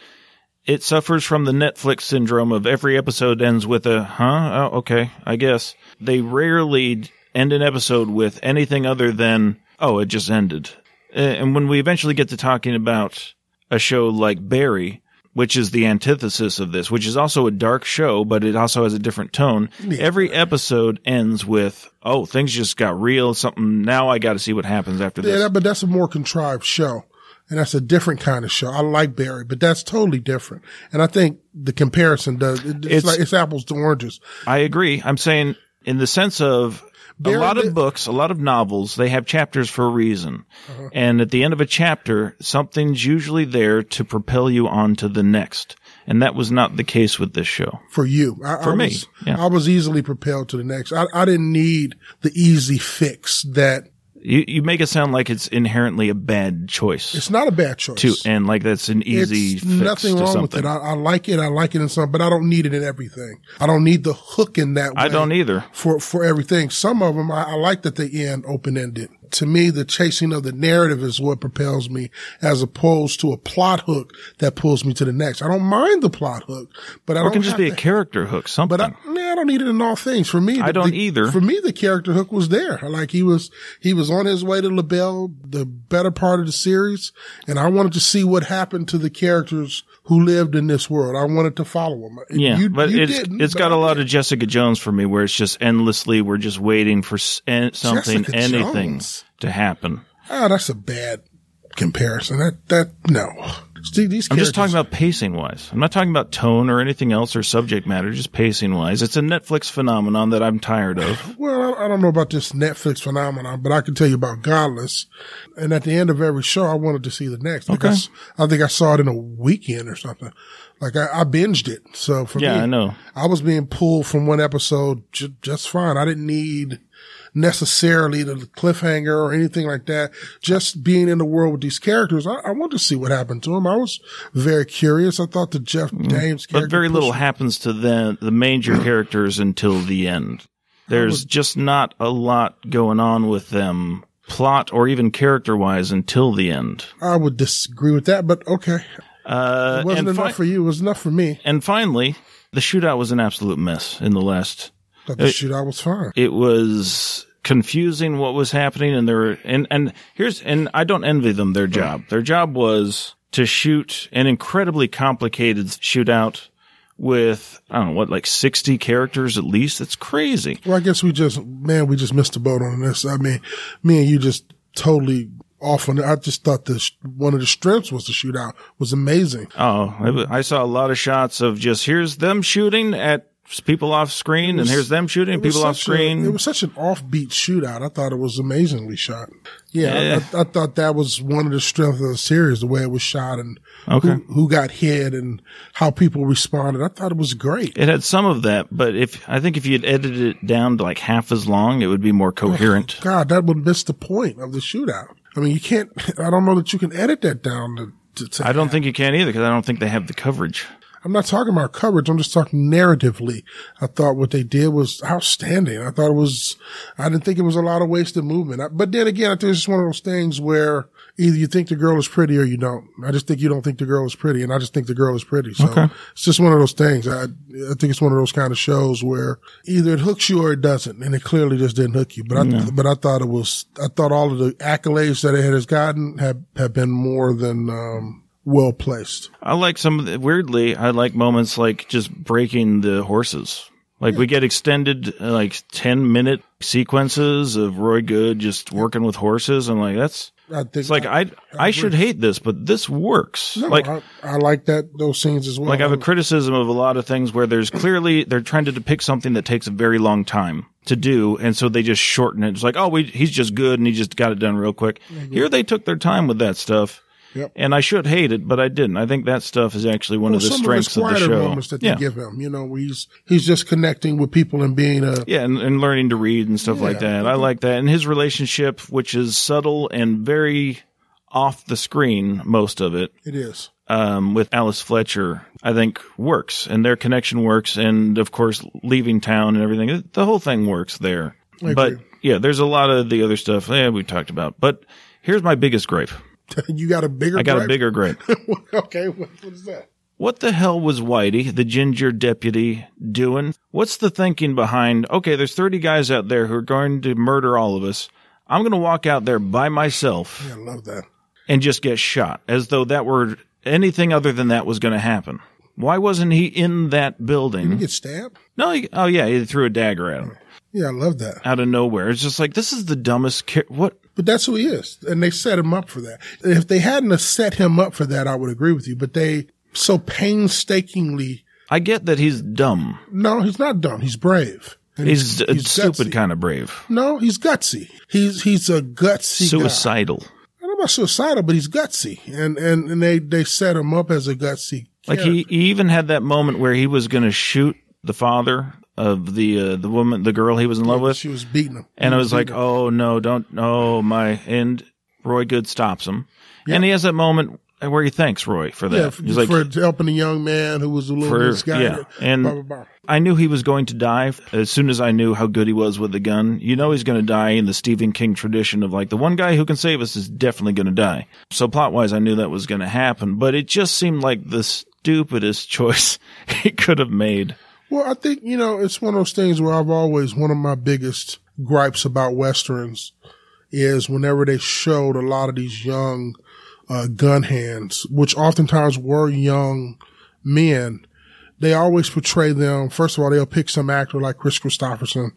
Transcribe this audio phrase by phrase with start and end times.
[0.64, 4.68] it suffers from the Netflix syndrome of every episode ends with a huh.
[4.72, 7.04] Oh, okay, I guess they rarely
[7.34, 10.70] end an episode with anything other than oh, it just ended.
[11.14, 13.34] And when we eventually get to talking about
[13.70, 15.02] a show like Barry,
[15.34, 18.84] which is the antithesis of this, which is also a dark show, but it also
[18.84, 19.70] has a different tone.
[19.98, 23.32] Every episode ends with, oh, things just got real.
[23.34, 25.40] Something now I got to see what happens after yeah, this.
[25.42, 27.04] that, but that's a more contrived show,
[27.48, 28.70] and that's a different kind of show.
[28.70, 30.64] I like Barry, but that's totally different.
[30.92, 32.64] And I think the comparison does.
[32.64, 34.20] It's, It's- like it's apples to oranges.
[34.46, 35.00] I agree.
[35.04, 36.84] I'm saying in the sense of
[37.18, 40.44] Barry a lot of books, a lot of novels, they have chapters for a reason.
[40.68, 40.88] Uh-huh.
[40.92, 45.08] And at the end of a chapter, something's usually there to propel you on to
[45.08, 45.76] the next.
[46.06, 47.78] And that was not the case with this show.
[47.90, 48.40] for you.
[48.44, 49.40] I, For I me, was, yeah.
[49.40, 50.92] I was easily propelled to the next.
[50.92, 53.91] I, I didn't need the easy fix that
[54.24, 57.78] You, you make it sound like it's inherently a bad choice it's not a bad
[57.78, 57.98] choice.
[58.00, 60.62] to, and like that's an easy it's nothing wrong something.
[60.62, 60.68] with it.
[60.68, 61.38] I, I like it.
[61.40, 63.40] I like it in some, but I don't need it in everything.
[63.60, 65.02] I don't need the hook in that way.
[65.02, 65.64] I don't either.
[65.72, 66.70] for for everything.
[66.70, 69.10] Some of them I, I like that they end open ended.
[69.32, 72.10] To me, the chasing of the narrative is what propels me,
[72.42, 75.40] as opposed to a plot hook that pulls me to the next.
[75.42, 76.70] I don't mind the plot hook,
[77.06, 78.76] but I Or don't it can just be a character hook, something.
[78.76, 80.28] But I, nah, I don't need it in all things.
[80.28, 81.30] For me, I don't the- either.
[81.30, 82.78] For me, the character hook was there.
[82.82, 86.52] Like he was, he was on his way to LaBelle, the better part of the
[86.52, 87.12] series,
[87.48, 91.16] and I wanted to see what happened to the characters who lived in this world.
[91.16, 92.18] I wanted to follow them.
[92.30, 95.06] yeah, You- but you it's it's but got a lot of Jessica Jones for me,
[95.06, 99.21] where it's just endlessly we're just waiting for something, Jessica anything Jones.
[99.42, 100.00] To happen.
[100.30, 101.22] Ah, that's a bad
[101.76, 102.38] comparison.
[102.38, 103.28] That that no.
[103.84, 105.68] See, these I'm just talking about pacing wise.
[105.72, 109.02] I'm not talking about tone or anything else or subject matter, just pacing wise.
[109.02, 111.36] It's a Netflix phenomenon that I'm tired of.
[111.38, 115.06] Well, I don't know about this Netflix phenomenon, but I can tell you about Godless.
[115.56, 117.68] And at the end of every show, I wanted to see the next.
[117.68, 118.48] Like I Okay.
[118.48, 120.32] think I saw it in a weekend or something.
[120.82, 121.80] Like I, I binged it.
[121.94, 122.94] So for Yeah, me, I know.
[123.16, 125.96] I was being pulled from one episode ju- just fine.
[125.96, 126.80] I didn't need
[127.34, 130.10] necessarily the cliffhanger or anything like that.
[130.42, 133.42] Just being in the world with these characters, I, I wanted to see what happened
[133.44, 133.66] to them.
[133.66, 134.00] I was
[134.34, 135.18] very curious.
[135.20, 136.60] I thought the Jeff James character, Mm.
[136.62, 140.46] But very little happens to the the major characters until the end.
[140.88, 146.32] There's just not a lot going on with them, plot or even character wise, until
[146.34, 146.84] the end.
[147.00, 148.78] I would disagree with that, but okay.
[149.24, 150.62] Uh, It wasn't and enough fi- for you.
[150.62, 151.40] It was enough for me.
[151.44, 152.16] And finally,
[152.52, 154.70] the shootout was an absolute mess in the last.
[155.06, 156.12] Thought the shootout was fine.
[156.16, 161.04] It was confusing what was happening, and there were and and here's and I don't
[161.04, 162.02] envy them their job.
[162.08, 166.48] Their job was to shoot an incredibly complicated shootout
[166.98, 169.80] with I don't know what like sixty characters at least.
[169.80, 170.60] It's crazy.
[170.64, 173.04] Well, I guess we just, man, we just missed the boat on this.
[173.04, 173.40] I mean,
[173.82, 175.30] me and you just totally
[175.62, 176.04] off on it.
[176.04, 179.48] I just thought this, one of the strengths was the shootout was amazing.
[179.58, 179.94] Oh,
[180.28, 183.31] I saw a lot of shots of just here's them shooting at
[183.64, 186.24] people off screen, and here's them shooting people off such a- screen.
[186.24, 187.82] it was such an offbeat shootout.
[187.82, 189.28] I thought it was amazingly shot.
[189.72, 190.20] Yeah, Yeah.
[190.32, 192.82] I, I, I thought that was one of the strengths of the series, the way
[192.82, 194.08] it was shot and Okay.
[194.08, 195.42] who, who got hit and
[195.74, 196.82] how people responded.
[196.82, 197.76] I thought it was great.
[197.76, 200.78] It had some of that, but if I think if you had edited it down
[200.78, 202.98] to like half as long, it would be more coherent.
[203.02, 205.08] God, that would miss the point of the shootout.
[205.36, 207.92] I mean, you can't, I don't know that you can edit that down to,
[208.24, 210.14] to, to I don't think you can either because I don't think they have the
[210.14, 210.66] coverage.
[211.04, 212.08] I'm not talking about coverage.
[212.08, 213.42] I'm just talking narratively.
[213.80, 215.78] I thought what they did was outstanding.
[215.80, 216.56] I thought it was,
[216.98, 218.60] I didn't think it was a lot of wasted movement.
[218.62, 220.86] I- But then again, I think it's just one of those things where
[221.18, 222.86] either you think the girl is pretty or you don't.
[223.04, 224.94] I just think you don't think the girl is pretty and I just think the
[224.94, 225.52] girl is pretty.
[225.54, 225.88] So Okay.
[226.12, 227.06] it's just one of those things.
[227.08, 227.26] I, I
[227.78, 230.60] think it's one of those kind of shows where either it hooks you or it
[230.60, 231.02] doesn't.
[231.02, 232.24] And it clearly just didn't hook you.
[232.24, 235.42] But I, but I thought it was, I thought all of the accolades that it
[235.52, 239.30] has gotten have, have been more than, um, well placed.
[239.42, 243.68] I like some of the, weirdly, I like moments like just breaking the horses.
[244.00, 249.14] Like we get extended uh, like 10 minute sequences of Roy Goode just working with
[249.14, 249.68] horses.
[249.68, 253.56] I'm like, that's, I think It's like I I, should hate this, but this works.
[253.56, 255.68] no, like I, I like that those scenes as well.
[255.68, 258.64] like I have a criticism of a lot of things where there's clearly they're trying
[258.64, 262.02] to depict something that takes a very long time to do, and so they just
[262.02, 262.50] shorten it.
[262.50, 265.00] It's like, oh, we, he's just good and he just got it done real quick.
[265.30, 267.02] Here they took their time with that stuff.
[267.34, 267.52] Yep.
[267.56, 268.96] And I should hate it, but I didn't.
[268.96, 271.42] I think that stuff is actually one of the strengths of of, the show.
[271.42, 271.94] moments that yeah.
[271.94, 275.24] they give him, you know, where he's he's just connecting with people and being a
[275.26, 277.26] Yeah, and, and learning to read and stuff like that.
[277.26, 277.78] I like that.
[277.78, 280.80] And his relationship, which is subtle and very
[281.28, 283.70] off the screen, most of it, it is.
[283.88, 286.66] um, with Alice Fletcher, I think works.
[286.66, 287.76] And their connection works.
[287.78, 291.34] And of course, leaving town and everything, the whole thing works there.
[291.64, 292.04] I But agree.
[292.20, 294.56] yeah, there's a lot of the other stuff eh, we talked about.
[294.60, 294.84] But
[295.22, 296.10] here's my biggest gripe.
[296.68, 297.38] you got a bigger.
[297.38, 298.22] I got a bigger gripe.
[298.74, 299.88] okay, what, what is that?
[300.16, 303.54] What the hell was Whitey, the ginger deputy, doing?
[303.70, 307.58] What's the thinking behind, okay, there's 30 guys out there who are going to murder
[307.58, 308.08] all of us.
[308.46, 311.04] I'm going to walk out there by myself I love that.
[311.48, 315.00] and just get shot as though that were anything other than that was going to
[315.00, 315.40] happen.
[315.74, 317.72] Why wasn't he in that building?
[317.72, 318.38] You get stabbed.
[318.56, 320.36] No, he, oh yeah, he threw a dagger at him
[320.72, 321.46] Yeah, I love that.
[321.46, 322.08] out of nowhere.
[322.08, 323.98] It's just like, this is the dumbest, ki- what?
[324.14, 326.20] But that's who he is, and they set him up for that.
[326.42, 328.96] If they hadn't have set him up for that, I would agree with you.
[328.96, 329.98] But they so
[330.56, 331.44] painstakingly.
[331.70, 332.98] I get that he's dumb.
[333.10, 334.00] No, he's not dumb.
[334.02, 334.76] He's brave.
[334.98, 336.12] And He's, a he's stupid gutsy.
[336.12, 336.84] kind of brave.
[336.90, 337.90] No, he's gutsy.
[338.10, 339.58] He's he's a gutsy guy.
[339.58, 340.22] Suicidal.
[340.22, 343.94] I don't know about suicidal, but he's gutsy, and and and they they set him
[343.94, 344.88] up as a gutsy.
[345.08, 347.74] Like he, he even had that moment where he was going to shoot
[348.04, 351.28] the father of the uh, the woman, the girl he was in love with, She
[351.28, 352.56] was beating him, and He I was like, him.
[352.56, 354.82] "Oh no, don't no my!" And
[355.24, 356.26] Roy Goode stops him,
[356.68, 358.96] and he has that moment where he thanks Roy for that.
[358.96, 361.92] yeah, for, He's like, for helping a young man who was a little For- misguided.
[361.92, 362.84] yeah, and- blah, blah, blah.
[363.08, 365.72] I knew he was going to die as soon as I knew how good he
[365.72, 366.60] was with the gun.
[366.60, 369.34] You know he's going to die in the Stephen King tradition of like the one
[369.34, 371.26] guy who can save us is definitely going to die.
[371.50, 374.48] So plot wise, I knew that was going to happen, but it just seemed like
[374.48, 376.20] the stupidest choice
[376.62, 377.56] he could have made.
[377.92, 380.56] Well, I think, you know, it's one of those things where I've always, one of
[380.56, 383.12] my biggest gripes about Westerns
[383.70, 386.34] is whenever they showed a lot of these young,
[386.88, 389.98] uh, gun hands, which oftentimes were young
[390.42, 391.06] men,
[391.58, 392.88] they always portray them.
[392.88, 395.32] First of all, they'll pick some actor like Kris Kristofferson,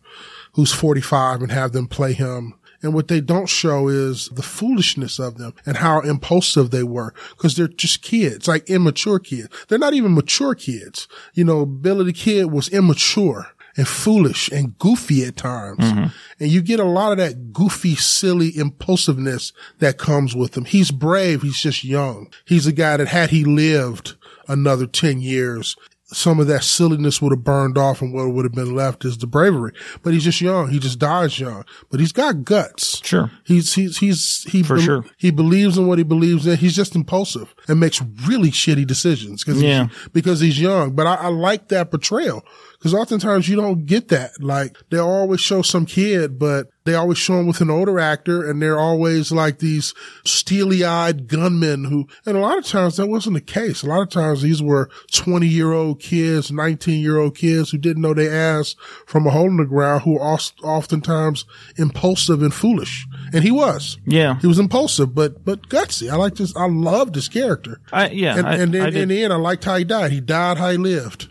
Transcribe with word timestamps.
who's 0.54 0.72
45 0.72 1.42
and 1.42 1.52
have 1.52 1.74
them 1.74 1.88
play 1.88 2.14
him. 2.14 2.54
And 2.86 2.94
what 2.94 3.08
they 3.08 3.20
don't 3.20 3.50
show 3.50 3.88
is 3.88 4.30
the 4.30 4.44
foolishness 4.44 5.18
of 5.18 5.40
them 5.40 5.56
and 5.66 5.78
how 5.78 6.02
impulsive 6.02 6.70
they 6.70 6.84
were 6.84 7.16
because 7.32 7.56
they're 7.56 7.68
just 7.68 8.04
kids, 8.04 8.48
like 8.48 8.70
immature 8.70 9.18
kids. 9.18 9.50
They're 9.68 9.80
not 9.80 9.96
even 9.96 10.14
mature 10.14 10.54
kids. 10.54 11.08
You 11.34 11.46
know, 11.46 11.66
Billy 11.66 12.06
the 12.06 12.14
Kid 12.14 12.52
was 12.52 12.70
immature 12.70 13.48
and 13.76 13.88
foolish 13.88 14.52
and 14.52 14.78
goofy 14.78 15.26
at 15.26 15.36
times. 15.36 15.80
Mm-hmm. 15.80 16.06
And 16.40 16.52
you 16.52 16.62
get 16.62 16.80
a 16.80 16.84
lot 16.84 17.12
of 17.12 17.18
that 17.18 17.52
goofy, 17.52 17.96
silly 17.96 18.56
impulsiveness 18.56 19.52
that 19.80 19.98
comes 19.98 20.36
with 20.36 20.56
him. 20.56 20.66
He's 20.66 20.92
brave. 20.92 21.42
He's 21.42 21.60
just 21.60 21.84
young. 21.84 22.32
He's 22.46 22.68
a 22.68 22.72
guy 22.72 22.98
that 22.98 23.08
had 23.08 23.32
he 23.32 23.44
lived 23.44 24.16
another 24.48 24.86
10 24.86 25.22
years, 25.22 25.76
some 26.16 26.40
of 26.40 26.48
that 26.48 26.64
silliness 26.64 27.22
would 27.22 27.32
have 27.34 27.44
burned 27.44 27.78
off 27.78 28.02
and 28.02 28.14
what 28.14 28.32
would 28.34 28.46
have 28.46 28.54
been 28.54 28.74
left 28.74 29.04
is 29.04 29.18
the 29.18 29.28
bravery. 29.28 29.74
But 30.02 30.14
he's 30.14 30.24
just 30.24 30.40
young. 30.40 30.70
He 30.70 30.80
just 30.80 30.98
dies 30.98 31.40
young, 31.40 31.66
but 31.92 32.00
he's 32.00 32.14
got 32.14 32.44
guts. 32.46 33.06
Sure. 33.06 33.30
He's, 33.44 33.74
he's, 33.74 33.98
he's, 33.98 34.44
he, 34.50 34.64
For 34.64 34.80
sure. 34.80 35.06
he 35.18 35.30
believes 35.30 35.78
in 35.78 35.88
what 35.88 35.98
he 35.98 36.04
believes 36.06 36.48
in. 36.48 36.58
He's 36.58 36.76
just 36.76 36.96
impulsive 36.96 37.54
and 37.68 37.80
makes 37.80 38.02
really 38.28 38.50
shitty 38.52 38.88
decisions 38.88 39.44
because 39.44 39.62
Yeah. 39.62 39.88
he's, 39.88 40.08
because 40.14 40.40
he's 40.40 40.60
young. 40.60 40.92
But 40.96 41.06
I, 41.06 41.16
I 41.16 41.28
like 41.28 41.68
that 41.68 41.92
portrayal 41.92 42.44
because 42.86 42.94
oftentimes 42.94 43.50
you 43.50 43.56
don't 43.56 43.88
get 43.88 44.10
that. 44.10 44.40
Like 44.40 44.78
they 44.92 45.00
always 45.00 45.42
show 45.42 45.64
some 45.64 45.88
kid, 45.88 46.38
but 46.38 46.68
they 46.84 46.94
always 46.94 47.18
show 47.18 47.40
him 47.40 47.48
with 47.48 47.60
an 47.60 47.72
older 47.72 48.00
actor 48.00 48.48
and 48.48 48.62
they're 48.62 48.80
always 48.80 49.32
like 49.32 49.58
these 49.58 49.96
steely 50.24 50.86
eyed 50.86 51.28
gunmen 51.28 51.86
who, 51.86 52.08
and 52.28 52.38
a 52.38 52.40
lot 52.40 52.60
of 52.60 52.66
times 52.68 52.98
that 52.98 53.08
wasn't 53.08 53.34
the 53.34 53.42
case. 53.42 53.82
A 53.82 53.88
lot 53.88 54.04
of 54.04 54.12
times 54.12 54.44
these 54.44 54.62
were 54.62 54.92
20 55.14 55.48
year 55.48 55.74
old 55.74 56.00
kids, 56.00 56.52
19 56.52 57.02
year 57.02 57.18
old 57.18 57.36
kids 57.36 57.72
who 57.72 57.80
didn't 57.80 58.04
know 58.04 58.14
their 58.14 58.60
ass 58.60 58.76
from 59.08 59.26
a 59.26 59.32
hole 59.32 59.50
in 59.50 59.58
the 59.58 59.66
ground 59.66 60.04
who 60.04 60.20
are 60.20 60.38
oftentimes 60.64 61.46
impulsive 61.78 62.44
and 62.44 62.54
foolish. 62.54 63.08
And 63.34 63.44
he 63.44 63.50
was. 63.50 63.98
Yeah. 64.06 64.40
He 64.42 64.46
was 64.46 64.60
impulsive, 64.60 65.16
but 65.16 65.44
but 65.44 65.70
gutsy. 65.70 66.12
I 66.12 66.18
like 66.18 66.36
this. 66.36 66.56
I 66.56 66.68
loved 66.68 67.16
his 67.16 67.30
character. 67.30 67.82
I, 67.92 68.10
yeah. 68.10 68.38
And, 68.38 68.48
I, 68.48 68.56
and 68.58 68.74
then 68.76 68.96
I 68.96 69.00
in 69.00 69.10
the 69.10 69.24
end, 69.24 69.34
I 69.34 69.38
liked 69.38 69.64
how 69.64 69.78
he 69.78 69.86
died. 69.86 70.12
He 70.12 70.22
died 70.22 70.60
how 70.60 70.70
he 70.70 70.78
lived. 70.78 71.30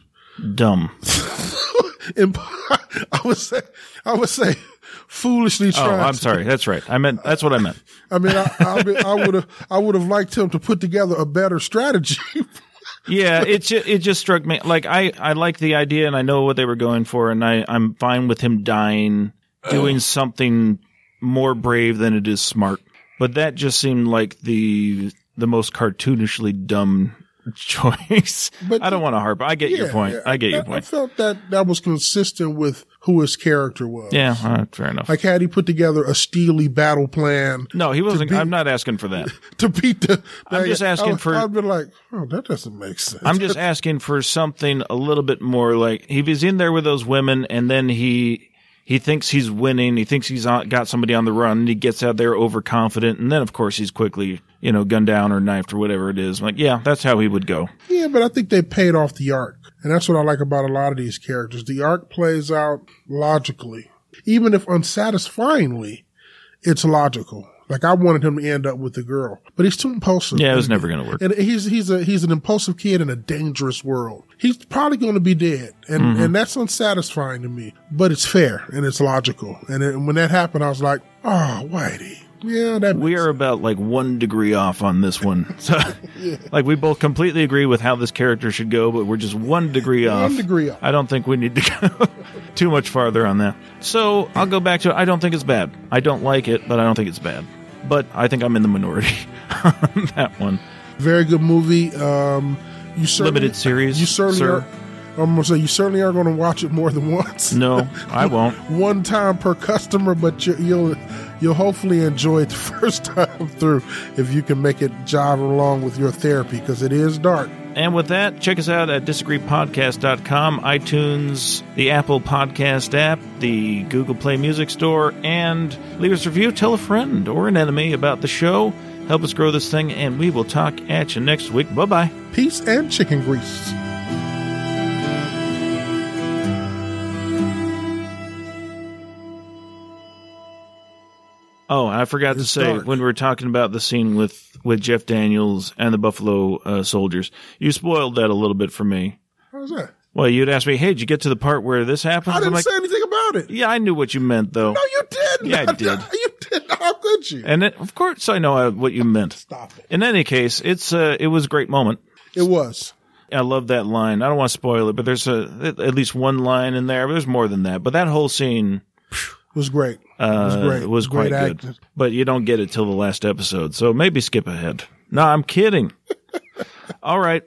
Dumb. 0.55 0.91
Imp- 2.17 2.39
I 2.41 3.21
would 3.25 3.39
say, 3.39 3.61
I 4.05 4.15
would 4.15 4.29
say, 4.29 4.55
foolishly 5.09 5.73
Oh. 5.77 5.91
I'm 5.91 6.15
sorry. 6.15 6.45
That's 6.45 6.67
right. 6.67 6.89
I 6.91 6.99
meant, 6.99 7.23
that's 7.25 7.43
what 7.43 7.53
I 7.53 7.59
meant. 7.59 7.83
I 8.11 8.19
mean, 8.19 8.35
I, 8.37 8.75
would 9.25 9.35
have, 9.35 9.67
I 9.71 9.79
would 9.79 9.95
have 9.95 10.07
liked 10.07 10.37
him 10.37 10.51
to 10.51 10.59
put 10.59 10.81
together 10.81 11.15
a 11.17 11.27
better 11.27 11.59
strategy. 11.61 12.17
Yeah, 13.07 13.43
it 13.43 13.63
ju- 13.63 13.83
it 13.85 13.99
just 13.99 14.19
struck 14.21 14.47
me 14.47 14.61
like 14.65 14.87
I 14.87 15.13
I 15.19 15.35
like 15.35 15.59
the 15.59 15.75
idea 15.75 16.07
and 16.07 16.17
I 16.17 16.23
know 16.23 16.43
what 16.45 16.57
they 16.57 16.65
were 16.65 16.75
going 16.75 17.05
for 17.05 17.31
and 17.31 17.45
I 17.45 17.63
I'm 17.69 17.95
fine 17.97 18.29
with 18.29 18.41
him 18.41 18.63
dying, 18.63 19.33
doing 19.69 20.01
something 20.01 20.79
more 21.21 21.55
brave 21.55 21.99
than 21.99 22.15
it 22.15 22.27
is 22.27 22.41
smart. 22.41 22.81
But 23.19 23.35
that 23.35 23.57
just 23.57 23.79
seemed 23.79 24.09
like 24.09 24.41
the 24.41 25.13
the 25.37 25.47
most 25.47 25.75
cartoonishly 25.75 26.67
dumb 26.67 27.15
choice. 27.55 28.51
But 28.69 28.83
I 28.83 28.89
don't 28.91 29.03
want 29.03 29.15
to 29.15 29.21
harp. 29.21 29.43
I 29.43 29.55
get 29.57 29.71
your 29.71 29.89
point. 29.89 30.15
yeah. 30.15 30.21
I 30.25 30.37
get 30.37 30.51
your 30.51 30.65
point. 30.65 30.85
I 30.85 30.87
felt 30.87 31.17
that 31.19 31.51
that 31.51 31.67
was 31.67 31.81
consistent 31.81 32.57
with 32.57 32.87
who 33.01 33.21
his 33.21 33.37
character 33.37 33.87
was. 33.87 34.13
Yeah, 34.13 34.35
uh, 34.43 34.65
fair 34.73 34.89
enough. 34.89 35.09
Like 35.09 35.21
had 35.21 35.41
he 35.43 35.47
put 35.47 35.67
together 35.67 36.03
a 36.05 36.15
steely 36.15 36.69
battle 36.69 37.07
plan 37.09 37.67
no, 37.75 37.93
he 37.93 38.01
wasn't. 38.01 38.31
beat- 38.31 38.37
I'm 38.37 38.49
not 38.49 38.67
asking 38.67 38.99
for 38.99 39.09
that. 39.09 39.29
to 39.59 39.69
beat 39.69 40.01
the. 40.01 40.23
I'm 40.47 40.65
just 40.65 40.83
asking 40.83 41.15
I, 41.15 41.17
for- 41.17 41.35
I'd 41.35 41.53
be 41.53 41.61
like, 41.61 41.89
oh, 42.13 42.25
that 42.27 42.47
doesn't 42.47 42.79
make 42.79 42.99
sense. 42.99 43.23
I'm 43.25 43.39
just 43.39 43.57
asking 43.71 43.99
for 43.99 44.23
something 44.23 44.83
a 44.89 44.95
little 44.95 45.25
bit 45.25 45.43
more 45.43 45.77
like 45.77 46.07
he 46.09 46.23
was 46.23 46.43
in 46.43 46.57
there 46.57 46.73
with 46.73 46.85
those 46.85 47.05
women 47.05 47.45
and 47.51 47.71
then 47.71 47.89
he 47.89 48.51
he 48.85 48.99
thinks 48.99 49.31
he's 49.31 49.51
winning. 49.51 49.97
He 49.97 50.05
thinks 50.05 50.29
he's 50.29 50.45
got 50.45 50.89
somebody 50.89 51.15
on 51.15 51.25
the 51.25 51.33
run 51.33 51.61
and 51.61 51.69
he 51.69 51.75
gets 51.75 52.03
out 52.03 52.19
there 52.19 52.35
overconfident. 52.35 53.19
And 53.19 53.33
then 53.33 53.41
of 53.41 53.53
course 53.53 53.79
he's 53.79 53.91
quickly, 53.91 54.43
you 54.61 54.73
know, 54.73 54.85
gunned 54.85 55.07
down 55.07 55.33
or 55.33 55.41
knifed 55.41 55.73
or 55.73 55.79
whatever 55.79 56.11
it 56.11 56.19
is. 56.19 56.43
Like, 56.43 56.59
yeah, 56.59 56.81
that's 56.85 57.03
how 57.03 57.19
he 57.19 57.27
would 57.27 57.47
go. 57.47 57.69
Yeah, 57.89 58.09
but 58.09 58.23
I 58.23 58.29
think 58.29 58.51
they 58.51 58.63
paid 58.63 58.95
off 58.95 59.15
the 59.15 59.31
arc. 59.31 59.57
And 59.83 59.93
that's 59.93 60.09
what 60.09 60.19
I 60.19 60.23
like 60.23 60.41
about 60.41 60.69
a 60.69 60.73
lot 60.73 60.93
of 60.93 60.99
these 60.99 61.19
characters. 61.19 61.65
The 61.65 61.83
arc 61.83 62.11
plays 62.11 62.51
out 62.51 62.89
logically. 63.09 63.91
Even 64.27 64.55
if 64.55 64.67
unsatisfyingly, 64.69 66.05
it's 66.63 66.85
logical. 66.85 67.51
Like 67.69 67.85
I 67.85 67.95
wanted 67.95 68.25
him 68.25 68.39
to 68.39 68.49
end 68.51 68.67
up 68.67 68.77
with 68.79 68.95
the 68.95 69.03
girl, 69.03 69.41
but 69.57 69.65
he's 69.65 69.77
too 69.77 69.89
impulsive. 69.93 70.39
Yeah, 70.39 70.53
it 70.53 70.57
was 70.57 70.69
never 70.69 70.87
going 70.89 71.03
to 71.03 71.11
work. 71.11 71.23
And 71.23 71.33
he's 71.35 71.65
he's 71.65 71.89
a 71.91 72.05
he's 72.05 72.23
an 72.25 72.31
impulsive 72.31 72.77
kid 72.77 73.01
in 73.01 73.09
a 73.09 73.17
dangerous 73.17 73.83
world. 73.83 74.25
He's 74.39 74.57
probably 74.67 74.99
going 74.99 75.15
to 75.15 75.21
be 75.21 75.35
dead, 75.35 75.73
and 75.89 76.03
Mm-hmm. 76.03 76.23
and 76.23 76.35
that's 76.35 76.57
unsatisfying 76.57 77.43
to 77.43 77.49
me. 77.49 77.73
But 77.91 78.13
it's 78.13 78.27
fair 78.27 78.65
and 78.73 78.85
it's 78.85 79.01
logical. 79.01 79.59
And 79.69 79.83
it, 79.83 79.97
when 79.97 80.17
that 80.17 80.31
happened, 80.31 80.63
I 80.65 80.69
was 80.69 80.83
like, 80.83 81.01
oh, 81.25 81.67
Whitey. 81.71 82.19
Yeah, 82.45 82.79
that 82.79 82.97
We 82.97 83.17
are 83.17 83.29
about 83.29 83.63
like 83.63 83.79
one 83.79 84.19
degree 84.19 84.55
off 84.55 84.83
on 84.83 85.01
this 85.01 85.21
one. 85.23 85.55
So, 85.59 85.79
like, 86.53 86.65
we 86.67 86.75
both 86.75 86.99
completely 86.99 87.43
agree 87.43 87.67
with 87.67 87.81
how 87.81 87.97
this 87.97 88.11
character 88.11 88.51
should 88.53 88.71
go, 88.71 88.93
but 88.93 89.05
we're 89.07 89.17
just 89.17 89.35
one 89.35 89.73
degree 89.73 90.07
off. 90.07 90.31
One 90.31 90.37
degree 90.37 90.71
off. 90.71 90.79
I 90.83 90.91
don't 90.91 91.09
think 91.09 91.27
we 91.27 91.37
need 91.37 91.55
to 91.57 91.89
go 91.99 92.07
too 92.55 92.71
much 92.71 92.89
farther 92.89 93.27
on 93.27 93.39
that. 93.39 93.57
So, 93.81 94.31
I'll 94.35 94.47
go 94.47 94.61
back 94.61 94.83
to 94.83 94.91
it. 94.91 94.95
I 94.95 95.05
don't 95.05 95.21
think 95.21 95.35
it's 95.35 95.45
bad. 95.45 95.71
I 95.91 96.01
don't 96.01 96.23
like 96.23 96.49
it, 96.49 96.69
but 96.69 96.79
I 96.79 96.85
don't 96.85 96.95
think 96.95 97.09
it's 97.09 97.19
bad. 97.19 97.45
But 97.89 98.07
I 98.15 98.29
think 98.29 98.43
I'm 98.43 98.57
in 98.57 98.63
the 98.63 98.69
minority 98.69 99.15
on 99.65 100.07
that 100.17 100.33
one. 100.39 100.59
very 100.99 101.25
good 101.25 101.41
movie. 101.43 101.95
Um, 101.97 102.57
you 102.97 103.07
certainly, 103.07 103.33
Limited 103.41 103.57
series, 103.57 103.99
You 104.01 104.07
certainly 104.07 104.39
sir. 104.39 104.53
are. 104.59 104.67
I'm 105.17 105.27
gonna 105.35 105.45
say 105.45 105.57
you 105.57 105.67
certainly 105.67 106.03
are 106.03 106.13
going 106.13 106.27
to 106.27 106.33
watch 106.33 106.65
it 106.65 106.73
more 106.73 106.91
than 106.91 107.13
once. 107.13 107.53
No, 107.53 107.89
I 108.09 108.27
won't. 108.27 108.57
One 108.71 109.03
time 109.03 109.39
per 109.39 109.55
customer, 109.55 110.15
but 110.15 110.47
you, 110.47 110.57
you'll 110.57 110.97
you'll 111.41 111.55
hopefully 111.55 112.01
enjoy 112.03 112.43
it 112.43 112.49
the 112.49 112.55
first 112.81 113.05
time 113.05 113.49
through 113.49 113.83
if 114.17 114.33
you 114.33 114.43
can 114.43 114.61
make 114.63 114.83
it 114.83 114.93
jive 115.05 115.39
along 115.39 115.83
with 115.83 115.99
your 115.99 116.11
therapy 116.11 116.59
because 116.61 116.83
it 116.83 116.93
is 116.93 117.19
dark. 117.19 117.51
And 117.77 117.93
with 117.93 118.09
that, 118.09 118.41
check 118.41 118.61
us 118.61 118.69
out 118.69 118.89
at 118.89 119.05
disagreepodcast.com, 119.05 120.61
iTunes, 120.61 121.63
the 121.75 121.91
Apple 121.91 122.21
Podcast 122.21 122.95
app, 122.95 123.19
the 123.41 123.83
Google 123.85 124.15
Play 124.15 124.37
Music 124.37 124.71
Store, 124.71 125.13
and 125.25 125.77
leave 126.01 126.13
us 126.13 126.25
a 126.25 126.31
review. 126.31 126.53
Tell 126.53 126.75
a 126.75 126.79
friend 126.79 127.27
or 127.29 127.49
an 127.49 127.57
enemy 127.57 127.93
about 127.93 128.21
the 128.21 128.29
show. 128.29 128.71
Help 129.09 129.23
us 129.23 129.35
grow 129.35 129.51
this 129.51 129.71
thing, 129.71 129.93
and 129.93 130.19
we 130.21 130.31
will 130.31 130.45
talk 130.45 130.89
at 130.89 131.15
you 131.17 131.21
next 131.21 131.51
week. 131.51 131.73
Bye 131.75 131.85
bye. 131.85 132.13
Peace 132.33 132.61
and 132.61 132.91
chicken 132.93 133.23
grease. 133.23 133.94
Oh, 141.69 141.87
I 141.87 142.05
forgot 142.05 142.37
to 142.37 142.45
say 142.45 142.65
dark. 142.65 142.87
when 142.87 142.99
we 142.99 143.05
were 143.05 143.13
talking 143.13 143.49
about 143.49 143.73
the 143.73 143.81
scene 143.81 144.17
with, 144.17 144.57
with 144.65 144.81
Jeff 144.81 145.07
Daniels 145.07 145.75
and 145.79 145.95
the 145.95 145.99
Buffalo 145.99 146.57
uh, 146.59 146.83
soldiers, 146.83 147.31
you 147.59 147.73
spoiled 147.73 148.17
that 148.17 148.31
a 148.31 148.35
little 148.35 148.55
bit 148.55 148.71
for 148.71 148.85
me. 148.85 149.19
How's 149.51 149.71
that? 149.71 149.93
Well, 150.13 150.29
you'd 150.29 150.49
ask 150.49 150.67
me, 150.67 150.77
hey, 150.77 150.89
did 150.89 151.01
you 151.01 151.07
get 151.07 151.23
to 151.23 151.29
the 151.29 151.37
part 151.37 151.65
where 151.65 151.85
this 151.85 152.03
happened?" 152.03 152.37
I 152.37 152.39
didn't 152.39 152.53
like, 152.55 152.65
say 152.65 152.77
anything 152.77 153.03
about 153.03 153.37
it. 153.37 153.51
yeah, 153.51 153.69
I 153.69 153.79
knew 153.79 153.95
what 153.95 154.15
you 154.15 154.21
meant, 154.21 154.53
though. 154.53 154.73
No, 154.73 154.81
you 154.93 155.03
didn't. 155.11 155.47
Yeah, 155.51 155.65
I 155.69 155.73
did. 155.73 156.01
You 156.13 156.29
did. 156.61 156.71
How 156.71 156.95
could 156.95 157.31
you? 157.31 157.43
And 157.47 157.65
it, 157.65 157.75
of 157.81 157.95
course, 157.95 158.29
I 158.29 158.39
know 158.39 158.57
uh, 158.57 158.71
what 158.71 158.93
you 158.93 159.03
meant. 159.03 159.33
Stop 159.33 159.73
it. 159.79 159.87
In 159.91 160.03
any 160.03 160.23
case, 160.23 160.61
it's 160.61 160.93
uh, 160.93 161.17
it 161.19 161.29
was 161.29 161.47
a 161.47 161.49
great 161.49 161.69
moment. 161.71 162.01
It 162.37 162.43
was. 162.43 162.93
I 163.33 163.41
love 163.41 163.69
that 163.69 163.87
line. 163.87 164.23
I 164.23 164.29
don't 164.29 164.37
want 164.37 164.51
to 164.51 164.53
spoil 164.53 164.89
it, 164.91 164.93
but 164.97 165.05
there's 165.05 165.27
a 165.27 165.75
at 165.79 165.95
least 165.95 166.15
one 166.15 166.39
line 166.39 166.75
in 166.75 166.87
there. 166.87 167.07
But 167.07 167.15
there's 167.15 167.27
more 167.27 167.49
than 167.49 167.65
that. 167.65 167.83
But 167.83 167.95
that 167.95 168.07
whole 168.07 168.29
scene 168.29 168.83
was 169.55 169.69
great. 169.69 169.99
uh, 170.19 170.25
it 170.25 170.45
was 170.45 170.57
great. 170.57 170.83
It 170.83 170.89
was 170.89 171.07
Great 171.07 171.31
quite 171.33 171.61
good. 171.61 171.79
But 171.97 172.13
you 172.13 172.25
don't 172.25 172.45
get 172.45 172.61
it 172.61 172.71
till 172.71 172.87
the 172.87 172.97
last 172.97 173.25
episode, 173.25 173.75
so 173.75 173.93
maybe 173.93 174.21
skip 174.21 174.47
ahead. 174.47 174.85
No, 175.11 175.23
I'm 175.23 175.43
kidding. 175.43 175.93
All 177.03 177.19
right. 177.21 177.43